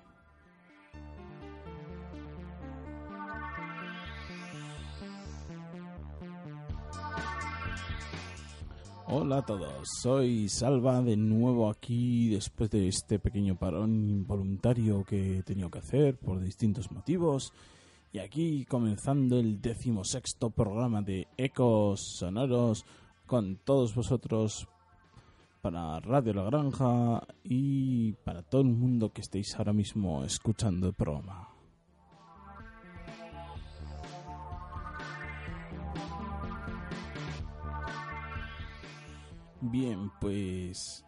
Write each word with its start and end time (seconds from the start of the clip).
Hola 9.10 9.38
a 9.38 9.42
todos, 9.42 9.88
soy 10.02 10.50
Salva 10.50 11.00
de 11.00 11.16
nuevo 11.16 11.70
aquí 11.70 12.28
después 12.28 12.68
de 12.68 12.88
este 12.88 13.18
pequeño 13.18 13.56
parón 13.56 14.06
involuntario 14.06 15.02
que 15.02 15.38
he 15.38 15.42
tenido 15.42 15.70
que 15.70 15.78
hacer 15.78 16.18
por 16.18 16.42
distintos 16.42 16.92
motivos. 16.92 17.54
Y 18.12 18.18
aquí 18.18 18.66
comenzando 18.66 19.38
el 19.38 19.62
decimosexto 19.62 20.50
programa 20.50 21.00
de 21.00 21.26
Ecos 21.38 22.18
Sonoros 22.18 22.84
con 23.24 23.56
todos 23.56 23.94
vosotros 23.94 24.68
para 25.62 26.00
Radio 26.00 26.34
La 26.34 26.42
Granja 26.42 27.26
y 27.42 28.12
para 28.12 28.42
todo 28.42 28.60
el 28.60 28.68
mundo 28.68 29.10
que 29.10 29.22
estéis 29.22 29.54
ahora 29.56 29.72
mismo 29.72 30.22
escuchando 30.22 30.86
el 30.86 30.92
programa. 30.92 31.57
Bien, 39.60 40.12
pues, 40.20 41.04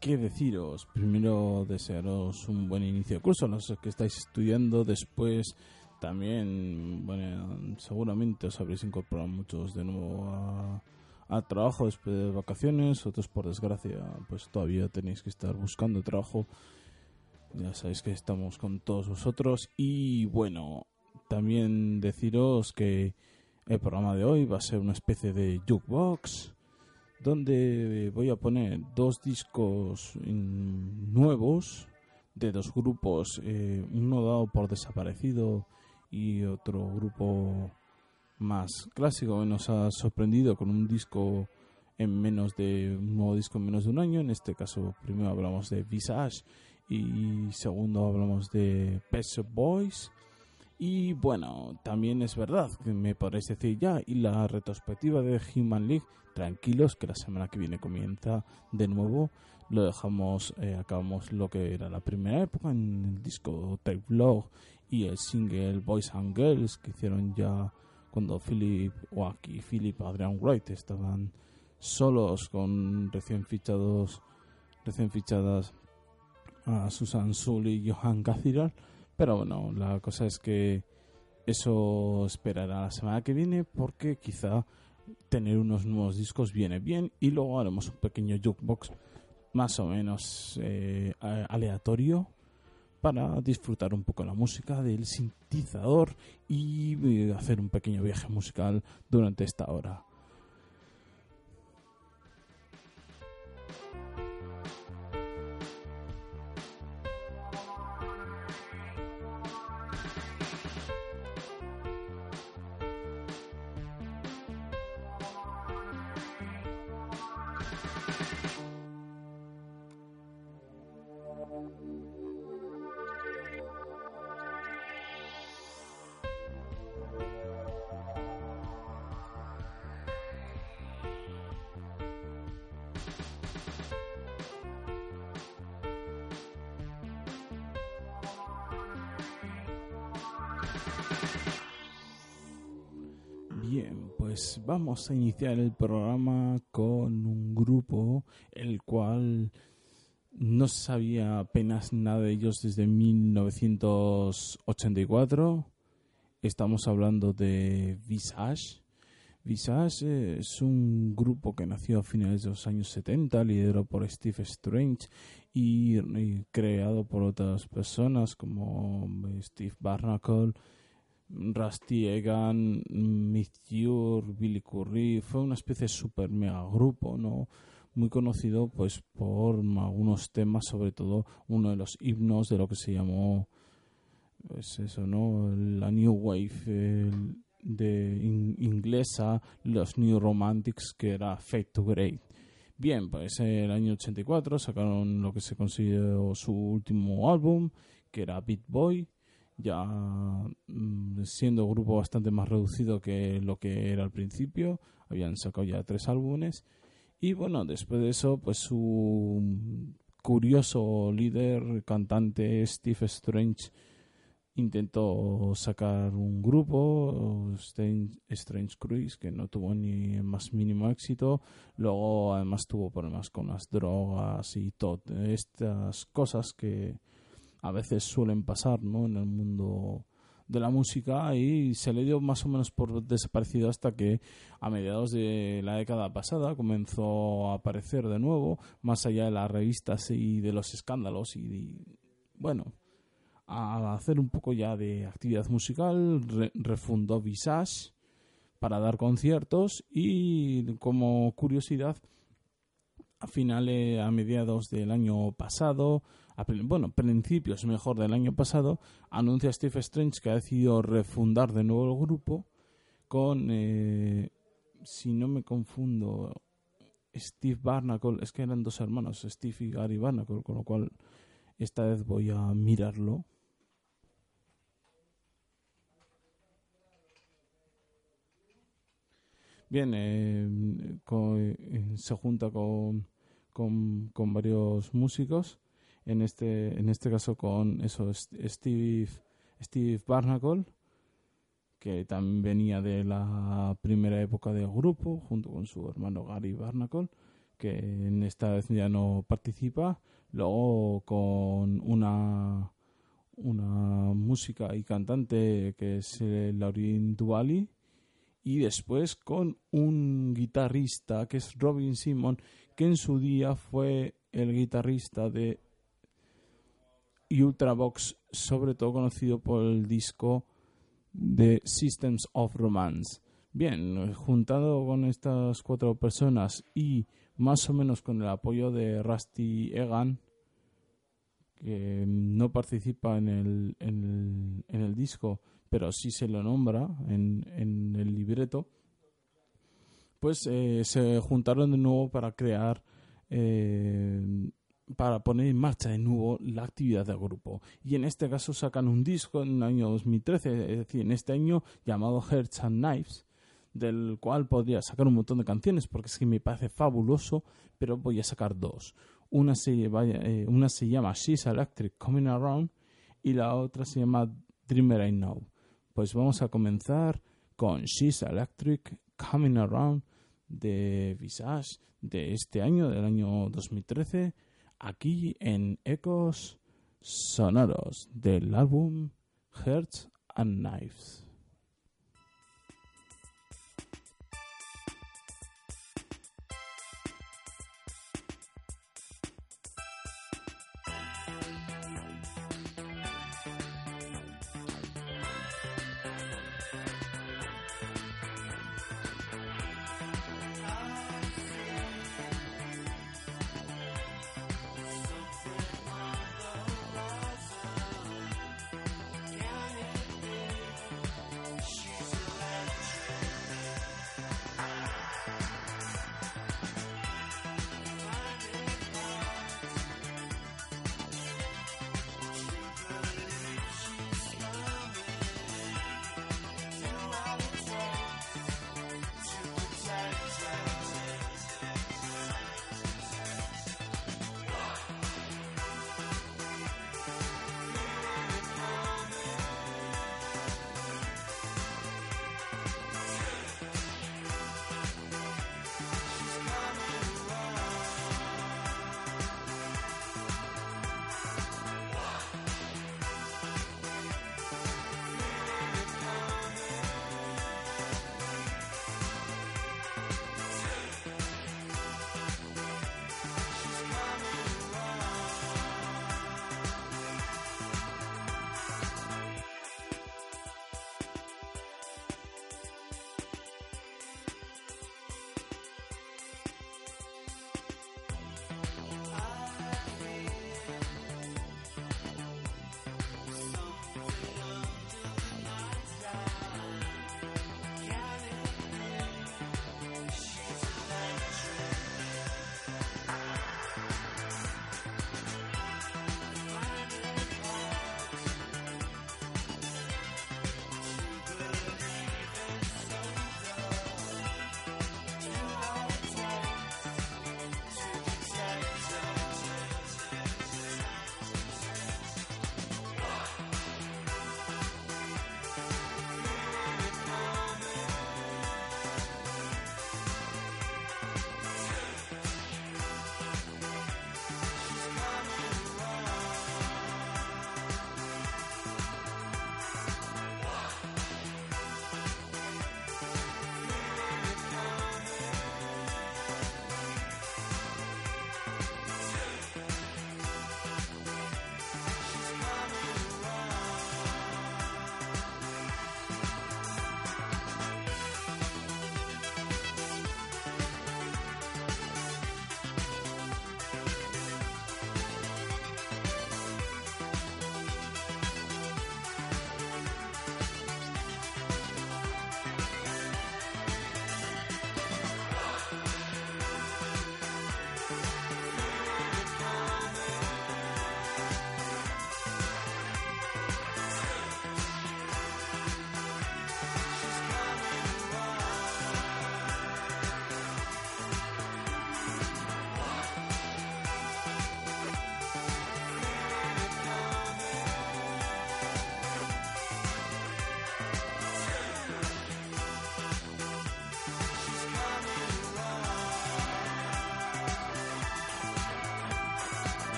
¿qué 0.00 0.16
deciros? 0.16 0.84
Primero 0.92 1.64
desearos 1.64 2.48
un 2.48 2.68
buen 2.68 2.82
inicio 2.82 3.16
de 3.16 3.22
curso, 3.22 3.46
los 3.46 3.72
que 3.80 3.88
estáis 3.88 4.18
estudiando, 4.18 4.84
después 4.84 5.54
también, 6.00 7.06
bueno, 7.06 7.76
seguramente 7.78 8.48
os 8.48 8.60
habréis 8.60 8.82
incorporado 8.82 9.28
muchos 9.28 9.74
de 9.74 9.84
nuevo 9.84 10.28
a, 10.28 10.82
al 11.28 11.46
trabajo 11.46 11.86
después 11.86 12.16
de 12.16 12.32
vacaciones, 12.32 13.06
otros 13.06 13.28
por 13.28 13.46
desgracia, 13.46 14.04
pues 14.28 14.48
todavía 14.50 14.88
tenéis 14.88 15.22
que 15.22 15.30
estar 15.30 15.54
buscando 15.54 16.02
trabajo. 16.02 16.48
Ya 17.54 17.74
sabéis 17.74 18.02
que 18.02 18.10
estamos 18.10 18.58
con 18.58 18.80
todos 18.80 19.08
vosotros 19.08 19.70
y 19.76 20.26
bueno, 20.26 20.88
también 21.28 22.00
deciros 22.00 22.72
que 22.72 23.14
el 23.68 23.78
programa 23.78 24.16
de 24.16 24.24
hoy 24.24 24.46
va 24.46 24.56
a 24.56 24.60
ser 24.60 24.80
una 24.80 24.92
especie 24.92 25.32
de 25.32 25.60
jukebox 25.68 26.53
donde 27.24 28.12
voy 28.14 28.28
a 28.28 28.36
poner 28.36 28.80
dos 28.94 29.18
discos 29.24 30.12
nuevos 30.22 31.88
de 32.34 32.52
dos 32.52 32.72
grupos, 32.72 33.40
eh, 33.42 33.82
uno 33.92 34.22
dado 34.22 34.46
por 34.46 34.68
desaparecido 34.68 35.66
y 36.10 36.44
otro 36.44 36.86
grupo 36.94 37.70
más 38.38 38.88
clásico 38.94 39.40
que 39.40 39.46
nos 39.46 39.70
ha 39.70 39.90
sorprendido 39.90 40.54
con 40.54 40.68
un 40.68 40.86
disco 40.86 41.48
en 41.96 42.20
menos 42.20 42.54
de 42.56 42.94
un 42.98 43.16
nuevo 43.16 43.36
disco 43.36 43.58
en 43.58 43.64
menos 43.66 43.84
de 43.84 43.90
un 43.90 44.00
año. 44.00 44.20
En 44.20 44.30
este 44.30 44.54
caso, 44.54 44.94
primero 45.02 45.30
hablamos 45.30 45.70
de 45.70 45.82
Visage 45.82 46.44
y 46.90 47.48
segundo 47.52 48.06
hablamos 48.06 48.50
de 48.50 49.00
Pet 49.10 49.24
Boys. 49.50 50.10
Y 50.78 51.12
bueno, 51.12 51.78
también 51.82 52.22
es 52.22 52.36
verdad 52.36 52.70
que 52.82 52.92
me 52.92 53.14
podréis 53.14 53.46
decir 53.46 53.78
ya, 53.78 54.00
y 54.04 54.16
la 54.16 54.46
retrospectiva 54.48 55.22
de 55.22 55.40
Human 55.54 55.86
League, 55.86 56.04
tranquilos 56.34 56.96
que 56.96 57.06
la 57.06 57.14
semana 57.14 57.48
que 57.48 57.58
viene 57.58 57.78
comienza 57.78 58.44
de 58.72 58.88
nuevo. 58.88 59.30
Lo 59.70 59.84
dejamos, 59.84 60.52
eh, 60.58 60.76
acabamos 60.78 61.32
lo 61.32 61.48
que 61.48 61.74
era 61.74 61.88
la 61.88 62.00
primera 62.00 62.42
época 62.42 62.70
en 62.70 63.04
el 63.04 63.22
disco 63.22 63.78
Tape 63.82 64.02
Vlog 64.08 64.48
y 64.90 65.04
el 65.04 65.16
single 65.16 65.78
Boys 65.78 66.14
and 66.14 66.36
Girls 66.36 66.76
que 66.76 66.90
hicieron 66.90 67.34
ya 67.34 67.72
cuando 68.10 68.38
Philip 68.38 68.92
o 69.10 69.26
aquí 69.26 69.60
Philip 69.60 70.00
Adrian 70.02 70.38
Wright 70.40 70.70
estaban 70.70 71.32
solos 71.78 72.48
con 72.48 73.10
recién 73.10 73.44
fichados 73.44 74.22
recién 74.84 75.10
fichadas 75.10 75.72
a 76.66 76.90
Susan 76.90 77.34
Sully 77.34 77.72
y 77.74 77.90
Johan 77.90 78.22
Gaziral 78.22 78.72
pero 79.16 79.38
bueno, 79.38 79.72
la 79.72 80.00
cosa 80.00 80.26
es 80.26 80.38
que 80.38 80.82
eso 81.46 82.24
esperará 82.26 82.82
la 82.82 82.90
semana 82.90 83.22
que 83.22 83.34
viene 83.34 83.64
porque 83.64 84.16
quizá 84.16 84.64
tener 85.28 85.58
unos 85.58 85.84
nuevos 85.84 86.16
discos 86.16 86.52
viene 86.52 86.78
bien 86.78 87.12
y 87.20 87.30
luego 87.30 87.60
haremos 87.60 87.88
un 87.88 87.96
pequeño 87.96 88.36
jukebox 88.42 88.92
más 89.52 89.78
o 89.78 89.86
menos 89.86 90.58
eh, 90.62 91.12
aleatorio 91.20 92.28
para 93.00 93.40
disfrutar 93.42 93.92
un 93.92 94.02
poco 94.02 94.24
la 94.24 94.32
música 94.32 94.82
del 94.82 95.04
sintetizador 95.04 96.16
y 96.48 96.96
eh, 97.28 97.34
hacer 97.34 97.60
un 97.60 97.68
pequeño 97.68 98.02
viaje 98.02 98.28
musical 98.28 98.82
durante 99.10 99.44
esta 99.44 99.66
hora. 99.66 100.03
Vamos 144.74 145.08
a 145.08 145.14
iniciar 145.14 145.56
el 145.60 145.70
programa 145.70 146.60
con 146.72 147.24
un 147.26 147.54
grupo 147.54 148.24
el 148.50 148.82
cual 148.82 149.52
no 150.32 150.66
sabía 150.66 151.38
apenas 151.38 151.92
nada 151.92 152.22
de 152.22 152.32
ellos 152.32 152.60
desde 152.60 152.88
1984. 152.88 155.64
Estamos 156.42 156.88
hablando 156.88 157.32
de 157.32 158.00
Visage. 158.04 158.82
Visage 159.44 160.40
es 160.40 160.60
un 160.60 161.14
grupo 161.14 161.54
que 161.54 161.66
nació 161.66 162.00
a 162.00 162.02
finales 162.02 162.42
de 162.42 162.48
los 162.48 162.66
años 162.66 162.88
70, 162.88 163.44
liderado 163.44 163.84
por 163.84 164.04
Steve 164.10 164.42
Strange 164.42 165.06
y, 165.52 165.98
y 165.98 166.46
creado 166.50 167.04
por 167.04 167.22
otras 167.22 167.68
personas 167.68 168.34
como 168.34 169.08
Steve 169.40 169.76
Barnacle, 169.78 170.52
Rusty 171.28 172.08
Egan, 172.08 172.82
Mitchur, 172.88 174.34
Billy 174.34 174.60
Curry, 174.60 175.20
fue 175.20 175.40
una 175.40 175.54
especie 175.54 175.84
de 175.84 175.88
super 175.88 176.30
mega 176.30 176.64
grupo, 176.64 177.16
¿no? 177.16 177.48
Muy 177.94 178.08
conocido 178.08 178.68
pues 178.68 179.02
por 179.12 179.56
algunos 179.56 180.30
temas, 180.30 180.64
sobre 180.68 180.92
todo 180.92 181.24
uno 181.48 181.70
de 181.70 181.76
los 181.76 181.96
himnos 182.00 182.48
de 182.48 182.58
lo 182.58 182.68
que 182.68 182.76
se 182.76 182.92
llamó 182.92 183.48
pues 184.46 184.78
eso, 184.80 185.06
¿no? 185.06 185.54
La 185.56 185.90
New 185.90 186.12
Wave 186.12 187.10
de 187.62 188.54
inglesa, 188.58 189.40
los 189.64 189.96
New 189.96 190.20
Romantics, 190.20 190.92
que 190.92 191.10
era 191.14 191.36
Fate 191.36 191.70
to 191.72 191.84
Great. 191.84 192.20
Bien, 192.76 193.08
pues 193.08 193.40
en 193.40 193.46
el 193.46 193.70
año 193.70 193.92
84 193.94 194.58
sacaron 194.58 195.22
lo 195.22 195.32
que 195.32 195.40
se 195.40 195.56
consideró 195.56 196.34
su 196.34 196.52
último 196.52 197.30
álbum, 197.30 197.70
que 198.10 198.22
era 198.22 198.40
Beat 198.40 198.62
Boy, 198.66 199.06
ya 199.56 199.84
mm, 199.84 201.24
siendo 201.24 201.66
grupo 201.68 201.96
bastante 201.96 202.30
más 202.30 202.48
reducido 202.48 203.00
que 203.00 203.40
lo 203.40 203.56
que 203.56 203.92
era 203.92 204.04
al 204.04 204.10
principio, 204.10 204.80
habían 205.08 205.36
sacado 205.36 205.64
ya 205.64 205.82
tres 205.82 206.08
álbumes 206.08 206.64
y 207.20 207.32
bueno, 207.32 207.64
después 207.64 208.00
de 208.00 208.08
eso 208.10 208.38
pues 208.38 208.58
su 208.58 209.94
curioso 210.22 211.12
líder, 211.12 211.84
cantante 211.84 212.66
Steve 212.66 213.06
Strange 213.06 213.70
intentó 214.56 215.52
sacar 215.54 216.14
un 216.14 216.40
grupo, 216.40 217.50
Strange, 217.54 218.18
Strange 218.28 218.76
Cruise, 218.78 219.16
que 219.16 219.30
no 219.30 219.48
tuvo 219.48 219.74
ni 219.74 220.14
el 220.14 220.22
más 220.22 220.52
mínimo 220.52 220.90
éxito. 220.90 221.40
Luego, 221.76 222.34
además, 222.34 222.66
tuvo 222.66 222.90
problemas 222.90 223.30
con 223.30 223.48
las 223.48 223.68
drogas 223.68 224.56
y 224.56 224.70
todas 224.70 225.02
estas 225.28 226.06
cosas 226.06 226.52
que 226.52 226.96
a 227.64 227.70
veces 227.70 228.04
suelen 228.04 228.42
pasar 228.42 228.82
¿no? 228.82 229.06
en 229.06 229.16
el 229.16 229.24
mundo 229.24 230.04
de 230.48 230.60
la 230.60 230.68
música 230.68 231.34
y 231.34 231.74
se 231.74 231.94
le 231.94 232.04
dio 232.04 232.20
más 232.20 232.44
o 232.44 232.50
menos 232.50 232.70
por 232.70 233.02
desaparecido 233.02 233.70
hasta 233.70 233.92
que 233.96 234.20
a 234.60 234.68
mediados 234.68 235.12
de 235.12 235.62
la 235.64 235.76
década 235.76 236.12
pasada 236.12 236.54
comenzó 236.56 237.50
a 237.50 237.54
aparecer 237.54 238.06
de 238.06 238.18
nuevo, 238.18 238.58
más 238.82 239.06
allá 239.06 239.24
de 239.24 239.30
las 239.30 239.50
revistas 239.50 240.10
y 240.10 240.42
de 240.42 240.52
los 240.52 240.74
escándalos 240.74 241.36
y, 241.36 241.98
bueno, 242.34 242.74
a 243.46 243.94
hacer 243.94 244.20
un 244.20 244.28
poco 244.28 244.52
ya 244.52 244.76
de 244.76 245.06
actividad 245.06 245.48
musical, 245.48 246.20
refundó 246.52 247.22
Visage 247.22 247.94
para 248.58 248.78
dar 248.78 248.98
conciertos 248.98 249.86
y 249.88 250.76
como 250.76 251.32
curiosidad 251.32 251.96
a 253.20 253.26
finales, 253.26 254.00
a 254.00 254.10
mediados 254.10 254.68
del 254.68 254.90
año 254.90 255.32
pasado, 255.32 256.02
bueno, 256.64 256.90
principios 256.90 257.64
mejor 257.64 257.98
del 257.98 258.12
año 258.12 258.34
pasado, 258.34 258.80
anuncia 259.10 259.52
Steve 259.52 259.80
Strange 259.80 260.20
que 260.20 260.30
ha 260.30 260.34
decidido 260.34 260.82
refundar 260.82 261.52
de 261.52 261.64
nuevo 261.64 261.92
el 261.92 262.00
grupo 262.00 262.46
con, 263.08 263.48
eh, 263.50 264.30
si 264.82 265.12
no 265.12 265.28
me 265.28 265.44
confundo, 265.44 266.42
Steve 267.14 267.60
Barnacle, 267.62 268.18
es 268.22 268.32
que 268.32 268.42
eran 268.42 268.64
dos 268.64 268.80
hermanos, 268.80 269.24
Steve 269.28 269.54
y 269.60 269.70
Gary 269.70 269.98
Barnacle, 269.98 270.42
con 270.42 270.56
lo 270.56 270.64
cual 270.64 270.90
esta 271.58 271.84
vez 271.84 272.04
voy 272.04 272.30
a 272.30 272.40
mirarlo. 272.54 273.24
Bien, 279.68 279.92
eh, 279.94 280.98
eh, 281.10 281.92
se 281.96 282.14
junta 282.14 282.50
con, 282.50 283.06
con 283.52 284.32
varios 284.32 284.92
músicos 284.94 285.58
en 286.06 286.22
este, 286.22 286.78
en 286.78 286.88
este 286.88 287.10
caso 287.10 287.36
con 287.36 287.80
eso, 287.80 288.12
Steve, 288.12 289.08
Steve 289.60 290.00
Barnacle, 290.06 290.64
que 291.78 292.04
también 292.04 292.42
venía 292.42 292.80
de 292.80 293.04
la 293.04 293.76
primera 293.80 294.20
época 294.20 294.52
del 294.52 294.68
grupo, 294.68 295.20
junto 295.28 295.50
con 295.50 295.66
su 295.66 295.88
hermano 295.88 296.24
Gary 296.24 296.52
Barnacle, 296.52 297.08
que 297.58 297.78
en 297.78 298.22
esta 298.22 298.52
vez 298.52 298.68
ya 298.68 298.88
no 298.88 299.24
participa. 299.28 300.00
Luego 300.32 301.02
con 301.04 301.80
una, 301.80 302.72
una 303.36 304.14
música 304.14 304.74
y 304.74 304.82
cantante 304.82 305.74
que 305.76 305.98
es 305.98 306.20
Laurin 306.20 307.16
Duali. 307.16 307.68
Y 308.42 308.58
después 308.58 309.16
con 309.16 309.56
un 309.70 310.34
guitarrista 310.34 311.26
que 311.26 311.38
es 311.38 311.54
Robin 311.58 311.96
Simon, 311.96 312.38
que 312.76 312.86
en 312.86 312.96
su 312.96 313.18
día 313.18 313.56
fue 313.56 314.14
el 314.32 314.52
guitarrista 314.52 315.30
de 315.30 315.60
y 317.28 317.42
Ultravox, 317.42 318.16
sobre 318.30 318.74
todo 318.74 318.92
conocido 318.92 319.38
por 319.38 319.62
el 319.62 319.86
disco 319.86 320.46
de 321.12 321.62
Systems 321.64 322.28
of 322.32 322.54
Romance. 322.56 323.20
Bien, 323.52 324.12
juntado 324.14 324.84
con 324.84 325.04
estas 325.04 325.62
cuatro 325.62 325.94
personas 325.94 326.64
y 326.74 327.06
más 327.36 327.68
o 327.70 327.72
menos 327.72 328.02
con 328.02 328.20
el 328.20 328.28
apoyo 328.28 328.70
de 328.70 329.02
Rusty 329.02 329.72
Egan, 329.74 330.18
que 331.54 332.04
no 332.06 332.50
participa 332.50 333.16
en 333.16 333.28
el, 333.28 333.76
en 333.78 334.64
el, 334.68 334.94
disco, 334.94 335.40
pero 335.70 335.92
sí 335.92 336.10
se 336.10 336.28
lo 336.28 336.42
nombra 336.42 336.88
en, 337.08 337.46
en 337.56 337.94
el 337.96 338.14
libreto, 338.14 338.68
pues 340.18 340.48
eh, 340.50 340.82
se 340.84 341.20
juntaron 341.20 341.70
de 341.70 341.78
nuevo 341.78 342.10
para 342.10 342.32
crear 342.32 342.82
eh, 343.28 344.50
para 344.94 345.20
poner 345.20 345.46
en 345.46 345.58
marcha 345.58 345.88
de 345.90 345.98
nuevo 345.98 346.38
la 346.40 346.64
actividad 346.64 347.06
del 347.06 347.18
grupo. 347.18 347.60
Y 347.82 347.94
en 347.94 348.04
este 348.04 348.28
caso 348.28 348.52
sacan 348.52 348.88
un 348.88 349.04
disco 349.04 349.42
en 349.42 349.56
el 349.56 349.62
año 349.62 349.90
2013, 349.90 350.72
es 350.72 350.78
decir, 350.78 351.00
en 351.02 351.12
este 351.12 351.32
año 351.32 351.62
llamado 351.84 352.20
Hearts 352.20 352.60
and 352.60 352.84
Knives, 352.84 353.26
del 353.72 354.18
cual 354.20 354.46
podría 354.46 354.80
sacar 354.82 355.06
un 355.06 355.14
montón 355.14 355.38
de 355.38 355.44
canciones 355.44 355.86
porque 355.88 356.06
es 356.06 356.18
que 356.18 356.26
me 356.26 356.40
parece 356.40 356.68
fabuloso, 356.68 357.44
pero 357.78 357.96
voy 357.96 358.20
a 358.20 358.24
sacar 358.24 358.58
dos. 358.58 358.94
Una 359.30 359.54
se, 359.54 359.72
eh, 359.72 360.46
una 360.48 360.68
se 360.68 360.88
llama 360.88 361.12
She's 361.12 361.46
Electric 361.46 361.98
Coming 361.98 362.28
Around 362.28 362.70
y 363.22 363.32
la 363.32 363.54
otra 363.54 363.84
se 363.84 364.00
llama 364.00 364.32
Dreamer 364.66 365.08
I 365.08 365.12
Know. 365.12 365.46
Pues 365.92 366.14
vamos 366.14 366.40
a 366.42 366.48
comenzar 366.48 367.20
con 367.56 367.82
She's 367.82 368.22
Electric 368.22 368.96
Coming 369.16 369.56
Around 369.58 370.02
de 370.48 371.16
Visage 371.18 371.78
de 372.00 372.32
este 372.32 372.62
año, 372.62 372.88
del 372.88 373.04
año 373.04 373.48
2013 373.50 374.34
aquí 374.78 375.36
en 375.40 375.78
Ecos 375.84 376.58
Sonoros 377.00 378.08
del 378.12 378.54
álbum 378.54 379.10
Hearts 379.64 380.08
and 380.34 380.58
Knives. 380.58 381.23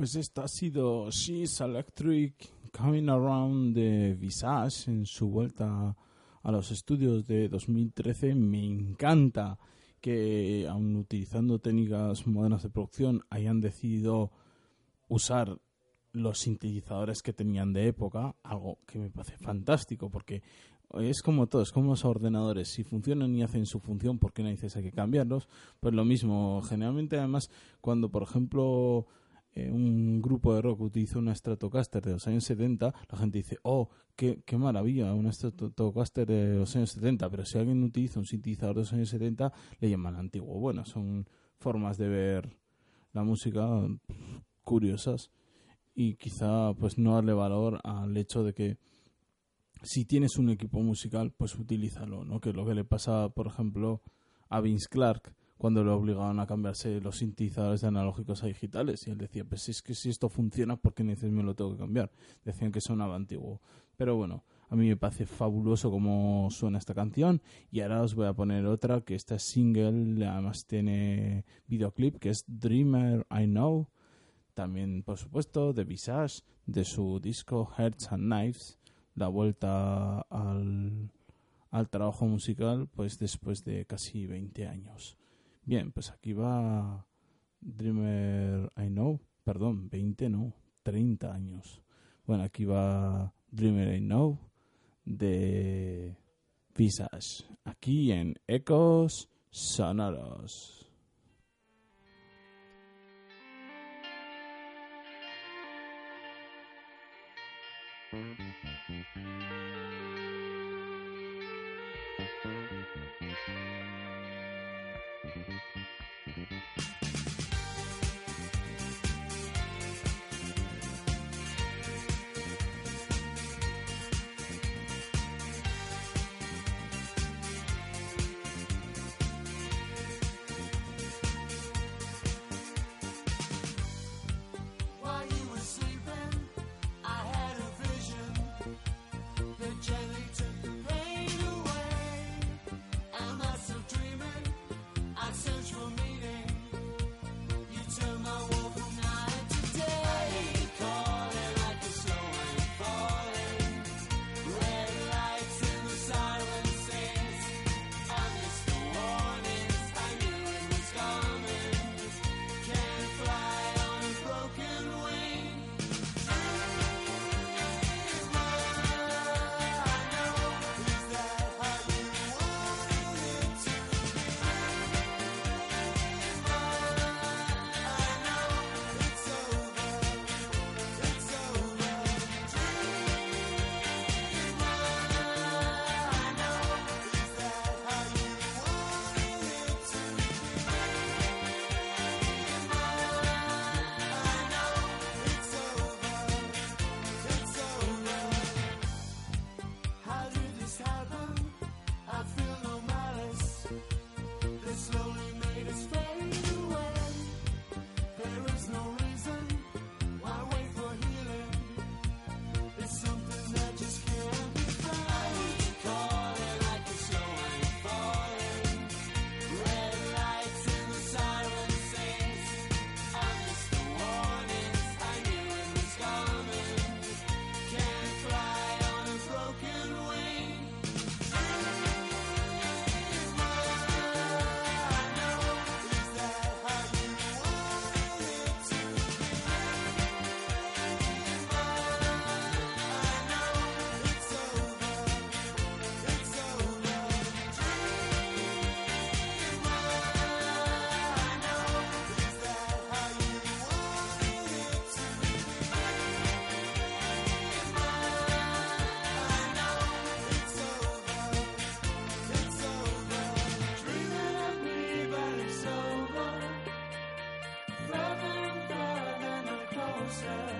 Pues 0.00 0.14
esta 0.14 0.44
ha 0.44 0.48
sido 0.48 1.10
She's 1.10 1.60
Electric 1.60 2.34
Coming 2.72 3.10
Around 3.10 3.74
de 3.74 4.14
Visage 4.14 4.90
en 4.90 5.04
su 5.04 5.28
vuelta 5.28 5.94
a 6.42 6.50
los 6.50 6.70
estudios 6.70 7.26
de 7.26 7.50
2013. 7.50 8.34
Me 8.34 8.64
encanta 8.64 9.58
que, 10.00 10.66
aun 10.70 10.96
utilizando 10.96 11.58
técnicas 11.58 12.26
modernas 12.26 12.62
de 12.62 12.70
producción, 12.70 13.24
hayan 13.28 13.60
decidido 13.60 14.30
usar 15.08 15.60
los 16.12 16.38
sintetizadores 16.38 17.20
que 17.20 17.34
tenían 17.34 17.74
de 17.74 17.88
época, 17.88 18.34
algo 18.42 18.78
que 18.86 18.98
me 18.98 19.10
parece 19.10 19.36
fantástico 19.36 20.08
porque 20.08 20.42
es 20.94 21.20
como 21.20 21.46
todo, 21.46 21.60
es 21.60 21.72
como 21.72 21.90
los 21.90 22.06
ordenadores, 22.06 22.68
si 22.68 22.84
funcionan 22.84 23.36
y 23.36 23.42
hacen 23.42 23.66
su 23.66 23.80
función, 23.80 24.18
¿por 24.18 24.32
qué 24.32 24.42
narices 24.42 24.74
hay 24.76 24.82
que 24.82 24.92
cambiarlos? 24.92 25.46
Pues 25.78 25.92
lo 25.92 26.06
mismo, 26.06 26.62
generalmente 26.62 27.18
además 27.18 27.50
cuando 27.82 28.10
por 28.10 28.22
ejemplo 28.22 29.06
eh, 29.52 29.70
un 29.70 30.22
grupo 30.22 30.54
de 30.54 30.62
rock 30.62 30.80
utiliza 30.80 31.18
una 31.18 31.34
Stratocaster 31.34 32.02
de 32.02 32.12
los 32.12 32.26
años 32.26 32.44
70, 32.44 32.94
la 33.10 33.18
gente 33.18 33.38
dice, 33.38 33.58
oh, 33.62 33.88
qué, 34.14 34.42
qué 34.46 34.56
maravilla, 34.56 35.12
una 35.14 35.32
Stratocaster 35.32 36.26
de 36.26 36.56
los 36.56 36.76
años 36.76 36.90
70, 36.90 37.28
pero 37.28 37.44
si 37.44 37.58
alguien 37.58 37.82
utiliza 37.82 38.20
un 38.20 38.26
sintetizador 38.26 38.76
de 38.76 38.82
los 38.82 38.92
años 38.92 39.08
70, 39.08 39.52
le 39.80 39.90
llaman 39.90 40.16
antiguo. 40.16 40.58
Bueno, 40.60 40.84
son 40.84 41.26
formas 41.58 41.98
de 41.98 42.08
ver 42.08 42.56
la 43.12 43.24
música 43.24 43.86
curiosas 44.62 45.30
y 45.94 46.14
quizá 46.14 46.72
pues 46.74 46.96
no 46.98 47.14
darle 47.14 47.32
valor 47.32 47.80
al 47.82 48.16
hecho 48.16 48.44
de 48.44 48.54
que 48.54 48.78
si 49.82 50.04
tienes 50.04 50.36
un 50.36 50.50
equipo 50.50 50.80
musical 50.80 51.32
pues 51.32 51.56
utilízalo, 51.56 52.24
¿no? 52.24 52.40
Que 52.40 52.50
es 52.50 52.56
lo 52.56 52.64
que 52.66 52.74
le 52.74 52.84
pasa 52.84 53.28
por 53.30 53.46
ejemplo 53.48 54.02
a 54.48 54.60
Vince 54.60 54.88
Clark 54.88 55.34
cuando 55.60 55.84
le 55.84 55.90
obligaban 55.90 56.40
a 56.40 56.46
cambiarse 56.46 57.00
los 57.02 57.18
sintetizadores 57.18 57.82
de 57.82 57.88
analógicos 57.88 58.42
a 58.42 58.46
digitales 58.46 59.06
y 59.06 59.10
él 59.10 59.18
decía 59.18 59.44
pues 59.44 59.68
es 59.68 59.82
que 59.82 59.94
si 59.94 60.08
esto 60.08 60.30
funciona 60.30 60.76
¿por 60.76 60.94
qué 60.94 61.04
necesito 61.04 61.36
me 61.36 61.42
lo 61.42 61.54
tengo 61.54 61.72
que 61.72 61.78
cambiar? 61.78 62.10
Decían 62.44 62.72
que 62.72 62.80
sonaba 62.80 63.14
antiguo 63.14 63.60
pero 63.96 64.16
bueno 64.16 64.44
a 64.70 64.76
mí 64.76 64.88
me 64.88 64.96
parece 64.96 65.26
fabuloso 65.26 65.90
cómo 65.90 66.48
suena 66.50 66.78
esta 66.78 66.94
canción 66.94 67.42
y 67.70 67.80
ahora 67.80 68.00
os 68.00 68.14
voy 68.14 68.26
a 68.26 68.32
poner 68.32 68.64
otra 68.64 69.02
que 69.02 69.14
esta 69.14 69.38
single 69.38 70.26
además 70.26 70.64
tiene 70.64 71.44
videoclip 71.66 72.16
que 72.18 72.30
es 72.30 72.44
Dreamer 72.46 73.26
I 73.30 73.44
Know 73.44 73.88
también, 74.54 75.02
por 75.02 75.16
supuesto, 75.16 75.72
de 75.72 75.84
Visage, 75.84 76.42
de 76.66 76.84
su 76.84 77.20
disco 77.20 77.66
Hearts 77.76 78.12
and 78.12 78.24
Knives, 78.24 78.78
la 79.14 79.28
vuelta 79.28 80.20
al, 80.28 81.10
al 81.70 81.88
trabajo 81.88 82.26
musical, 82.26 82.88
pues 82.88 83.18
después 83.18 83.64
de 83.64 83.86
casi 83.86 84.26
20 84.26 84.66
años. 84.66 85.16
Bien, 85.70 85.92
pues 85.92 86.10
aquí 86.10 86.32
va 86.32 87.06
Dreamer 87.60 88.72
I 88.76 88.88
Know, 88.88 89.20
perdón, 89.44 89.88
20 89.88 90.28
no, 90.28 90.52
30 90.82 91.32
años. 91.32 91.80
Bueno, 92.26 92.42
aquí 92.42 92.64
va 92.64 93.32
Dreamer 93.52 93.94
I 93.96 94.00
Know 94.00 94.36
de 95.04 96.16
Visage, 96.74 97.44
aquí 97.62 98.10
en 98.10 98.34
Ecos 98.48 99.28
Sonoros. 99.48 100.90
answer. 270.10 270.59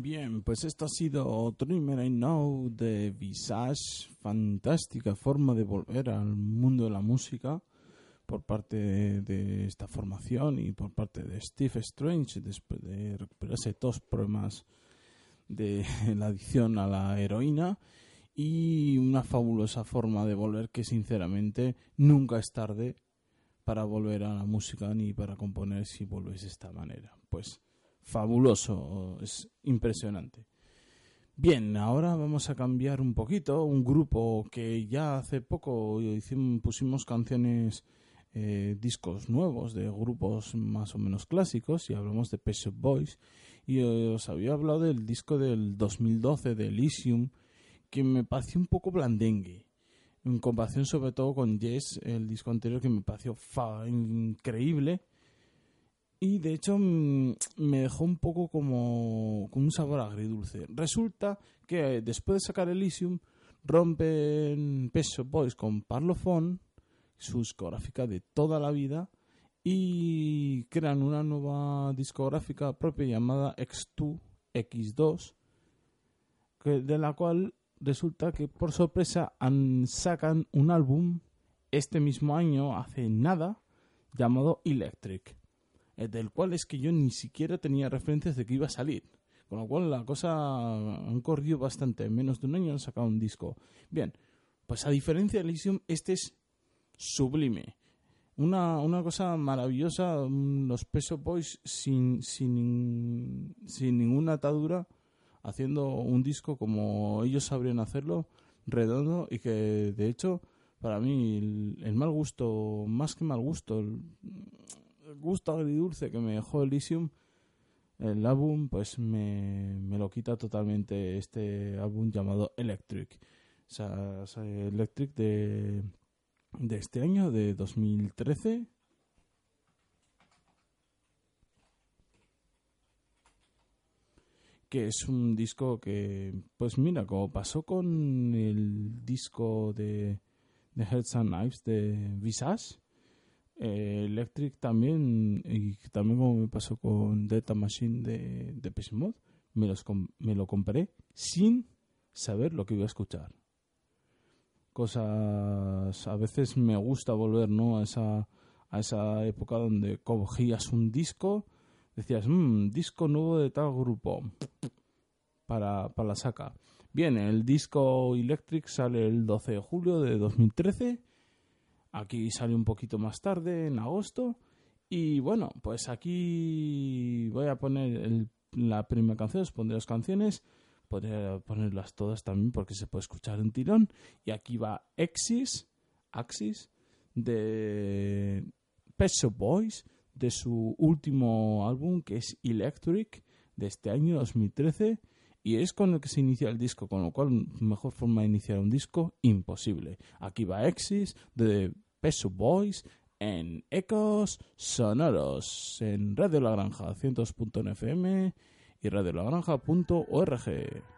Bien, 0.00 0.42
pues 0.42 0.62
esto 0.62 0.84
ha 0.84 0.88
sido 0.88 1.56
Dreamer 1.58 2.04
I 2.04 2.08
Know 2.08 2.70
de 2.70 3.10
Visage, 3.10 4.08
fantástica 4.20 5.16
forma 5.16 5.54
de 5.54 5.64
volver 5.64 6.10
al 6.10 6.36
mundo 6.36 6.84
de 6.84 6.90
la 6.90 7.00
música 7.00 7.60
por 8.24 8.44
parte 8.44 8.76
de, 8.76 9.66
esta 9.66 9.88
formación 9.88 10.60
y 10.60 10.70
por 10.70 10.92
parte 10.92 11.24
de 11.24 11.40
Steve 11.40 11.80
Strange 11.80 12.40
después 12.40 12.80
de 12.80 13.16
recuperarse 13.16 13.74
todos 13.74 13.98
problemas 13.98 14.64
de 15.48 15.84
la 16.14 16.26
adicción 16.26 16.78
a 16.78 16.86
la 16.86 17.20
heroína 17.20 17.80
y 18.36 18.98
una 18.98 19.24
fabulosa 19.24 19.82
forma 19.82 20.24
de 20.26 20.34
volver 20.34 20.70
que 20.70 20.84
sinceramente 20.84 21.74
nunca 21.96 22.38
es 22.38 22.52
tarde 22.52 22.94
para 23.64 23.82
volver 23.82 24.22
a 24.22 24.32
la 24.32 24.44
música 24.44 24.94
ni 24.94 25.12
para 25.12 25.34
componer 25.34 25.86
si 25.86 26.04
vuelves 26.04 26.42
de 26.42 26.48
esta 26.48 26.70
manera. 26.70 27.18
Pues 27.28 27.60
fabuloso, 28.08 29.18
es 29.20 29.48
impresionante. 29.64 30.46
Bien, 31.36 31.76
ahora 31.76 32.16
vamos 32.16 32.48
a 32.50 32.54
cambiar 32.54 33.00
un 33.00 33.14
poquito. 33.14 33.64
Un 33.64 33.84
grupo 33.84 34.46
que 34.50 34.86
ya 34.86 35.18
hace 35.18 35.40
poco 35.40 36.00
pusimos 36.62 37.04
canciones, 37.04 37.84
eh, 38.32 38.76
discos 38.80 39.28
nuevos 39.28 39.74
de 39.74 39.88
grupos 39.90 40.54
más 40.54 40.94
o 40.94 40.98
menos 40.98 41.26
clásicos 41.26 41.90
y 41.90 41.94
hablamos 41.94 42.30
de 42.30 42.38
Pet 42.38 42.56
Boys. 42.72 43.18
Y 43.66 43.82
os 43.82 44.28
había 44.28 44.54
hablado 44.54 44.80
del 44.80 45.04
disco 45.04 45.38
del 45.38 45.76
2012 45.76 46.54
de 46.54 46.66
Elysium 46.66 47.28
que 47.90 48.02
me 48.02 48.24
pareció 48.24 48.58
un 48.58 48.66
poco 48.66 48.90
blandengue. 48.90 49.66
En 50.24 50.38
comparación 50.40 50.86
sobre 50.86 51.12
todo 51.12 51.34
con 51.34 51.58
Yes, 51.60 52.00
el 52.02 52.26
disco 52.26 52.50
anterior 52.50 52.80
que 52.80 52.88
me 52.88 53.02
pareció 53.02 53.36
increíble 53.86 55.02
y 56.20 56.38
de 56.38 56.54
hecho 56.54 56.78
mm, 56.78 57.34
me 57.56 57.80
dejó 57.82 58.04
un 58.04 58.18
poco 58.18 58.48
como 58.48 59.48
con 59.50 59.64
un 59.64 59.70
sabor 59.70 60.00
agridulce. 60.00 60.66
Resulta 60.68 61.38
que 61.66 62.00
después 62.02 62.36
de 62.36 62.46
sacar 62.46 62.68
Elysium 62.68 63.18
rompen 63.64 64.90
Peso 64.92 65.24
Boys 65.24 65.54
con 65.54 65.82
Parlophone, 65.82 66.58
su 67.16 67.38
discográfica 67.38 68.06
de 68.06 68.20
toda 68.20 68.58
la 68.58 68.70
vida, 68.70 69.10
y 69.62 70.64
crean 70.64 71.02
una 71.02 71.22
nueva 71.22 71.92
discográfica 71.92 72.72
propia 72.72 73.06
llamada 73.06 73.54
X2, 73.56 74.18
X2, 74.54 75.34
de 76.64 76.98
la 76.98 77.12
cual 77.12 77.54
resulta 77.80 78.32
que 78.32 78.48
por 78.48 78.72
sorpresa 78.72 79.32
sacan 79.84 80.46
un 80.52 80.70
álbum 80.70 81.20
este 81.70 82.00
mismo 82.00 82.36
año, 82.36 82.76
hace 82.76 83.08
nada, 83.08 83.60
llamado 84.16 84.62
Electric 84.64 85.30
eh, 85.30 85.37
del 86.06 86.30
cual 86.30 86.52
es 86.52 86.64
que 86.64 86.78
yo 86.78 86.92
ni 86.92 87.10
siquiera 87.10 87.58
tenía 87.58 87.88
referencias 87.88 88.36
de 88.36 88.46
que 88.46 88.54
iba 88.54 88.66
a 88.66 88.70
salir. 88.70 89.10
Con 89.48 89.58
lo 89.58 89.66
cual 89.66 89.90
la 89.90 90.04
cosa 90.04 90.96
han 91.08 91.20
corrido 91.22 91.58
bastante. 91.58 92.04
En 92.04 92.14
menos 92.14 92.40
de 92.40 92.46
un 92.46 92.54
año 92.54 92.72
han 92.72 92.78
sacado 92.78 93.06
un 93.06 93.18
disco. 93.18 93.56
Bien, 93.90 94.12
pues 94.66 94.86
a 94.86 94.90
diferencia 94.90 95.42
de 95.42 95.48
Elysium, 95.48 95.80
este 95.88 96.12
es 96.12 96.36
sublime. 96.96 97.76
Una, 98.36 98.78
una 98.78 99.02
cosa 99.02 99.36
maravillosa, 99.36 100.16
los 100.28 100.84
Peso 100.84 101.18
Boys 101.18 101.60
sin, 101.64 102.22
sin, 102.22 103.56
sin 103.66 103.98
ninguna 103.98 104.34
atadura, 104.34 104.86
haciendo 105.42 105.88
un 105.88 106.22
disco 106.22 106.56
como 106.56 107.24
ellos 107.24 107.44
sabrían 107.44 107.80
hacerlo, 107.80 108.28
redondo 108.66 109.26
y 109.30 109.38
que 109.38 109.50
de 109.50 110.08
hecho 110.08 110.42
para 110.80 111.00
mí 111.00 111.38
el, 111.38 111.84
el 111.84 111.94
mal 111.96 112.10
gusto, 112.10 112.84
más 112.86 113.16
que 113.16 113.24
mal 113.24 113.40
gusto, 113.40 113.80
el, 113.80 114.02
gusto 115.16 115.52
agridulce 115.52 116.10
que 116.10 116.18
me 116.18 116.34
dejó 116.34 116.62
Elysium, 116.62 117.10
el 117.98 118.24
álbum, 118.26 118.68
pues 118.68 118.98
me, 118.98 119.78
me 119.80 119.98
lo 119.98 120.08
quita 120.08 120.36
totalmente 120.36 121.18
este 121.18 121.78
álbum 121.78 122.10
llamado 122.10 122.52
Electric. 122.56 123.18
O 123.68 123.70
sea, 123.70 124.24
Electric 124.44 125.14
de, 125.14 125.82
de 126.58 126.76
este 126.76 127.00
año, 127.02 127.30
de 127.30 127.54
2013. 127.54 128.66
que 134.68 134.86
es 134.86 135.08
un 135.08 135.34
disco 135.34 135.80
que, 135.80 136.34
pues 136.58 136.76
mira, 136.76 137.06
como 137.06 137.30
pasó 137.32 137.62
con 137.62 138.34
el 138.34 139.04
disco 139.04 139.72
de, 139.72 140.20
de 140.74 140.84
Heads 140.84 141.16
and 141.16 141.30
Knives 141.30 141.64
de 141.64 142.16
Visage, 142.18 142.78
eh, 143.58 144.04
Electric 144.06 144.58
también, 144.60 145.42
y 145.44 145.74
también 145.90 146.18
como 146.18 146.34
me 146.34 146.48
pasó 146.48 146.76
con 146.76 147.26
Data 147.26 147.54
Machine 147.54 148.02
de, 148.02 148.52
de 148.54 148.72
me, 149.54 149.66
los 149.66 149.84
me 150.18 150.34
lo 150.34 150.46
compré 150.46 150.90
sin 151.12 151.66
saber 152.12 152.52
lo 152.52 152.64
que 152.66 152.74
iba 152.74 152.84
a 152.84 152.86
escuchar. 152.86 153.32
Cosas, 154.72 156.06
a 156.06 156.16
veces 156.16 156.56
me 156.56 156.76
gusta 156.76 157.12
volver 157.14 157.48
¿no? 157.48 157.78
a, 157.78 157.82
esa, 157.82 158.28
a 158.70 158.78
esa 158.78 159.26
época 159.26 159.56
donde 159.56 159.98
cogías 159.98 160.72
un 160.72 160.92
disco, 160.92 161.46
decías, 161.96 162.28
mmm, 162.28 162.68
disco 162.70 163.08
nuevo 163.08 163.38
de 163.38 163.50
tal 163.50 163.72
grupo, 163.72 164.22
para, 165.46 165.88
para 165.88 166.08
la 166.10 166.14
saca. 166.14 166.54
Bien, 166.92 167.16
el 167.16 167.44
disco 167.44 168.14
Electric 168.14 168.68
sale 168.68 169.04
el 169.06 169.26
12 169.26 169.52
de 169.52 169.58
julio 169.58 170.00
de 170.00 170.16
2013 170.16 171.07
Aquí 171.92 172.30
sale 172.30 172.54
un 172.54 172.64
poquito 172.64 172.98
más 172.98 173.20
tarde, 173.20 173.66
en 173.66 173.78
agosto. 173.78 174.36
Y 174.88 175.20
bueno, 175.20 175.50
pues 175.62 175.88
aquí 175.88 177.28
voy 177.28 177.46
a 177.46 177.56
poner 177.56 178.26
la 178.52 178.86
primera 178.88 179.16
canción, 179.16 179.42
os 179.42 179.52
pondré 179.52 179.74
las 179.74 179.86
canciones. 179.86 180.42
Podría 180.88 181.38
ponerlas 181.40 181.94
todas 181.94 182.24
también 182.24 182.52
porque 182.52 182.74
se 182.74 182.86
puede 182.86 183.00
escuchar 183.00 183.40
en 183.40 183.52
tirón. 183.52 183.88
Y 184.24 184.30
aquí 184.30 184.56
va 184.56 184.86
Axis, 184.96 185.68
Axis 186.12 186.70
de 187.14 188.44
Pet 188.96 189.10
Boys, 189.36 189.84
de 190.14 190.30
su 190.30 190.74
último 190.78 191.68
álbum 191.68 192.02
que 192.02 192.16
es 192.16 192.38
Electric, 192.42 193.22
de 193.56 193.66
este 193.66 193.90
año 193.90 194.16
2013 194.16 194.98
y 195.48 195.56
es 195.56 195.72
con 195.72 195.94
el 195.94 196.00
que 196.00 196.10
se 196.10 196.20
inicia 196.20 196.50
el 196.50 196.58
disco, 196.58 196.88
con 196.88 197.02
lo 197.02 197.10
cual 197.10 197.46
mejor 197.58 197.92
forma 197.92 198.20
de 198.20 198.26
iniciar 198.26 198.58
un 198.58 198.68
disco 198.68 199.14
imposible. 199.22 199.96
Aquí 200.20 200.44
va 200.44 200.68
Exis 200.68 201.16
de 201.34 201.72
Peso 202.00 202.28
Boys 202.28 202.84
en 203.18 203.64
Ecos 203.70 204.38
Sonoros 204.56 205.80
en 205.80 206.16
Radio 206.16 206.42
La 206.42 206.50
Granja 206.50 206.94
100.fm 206.94 208.34
y 208.82 208.88
radiolagranja.org. 208.90 210.97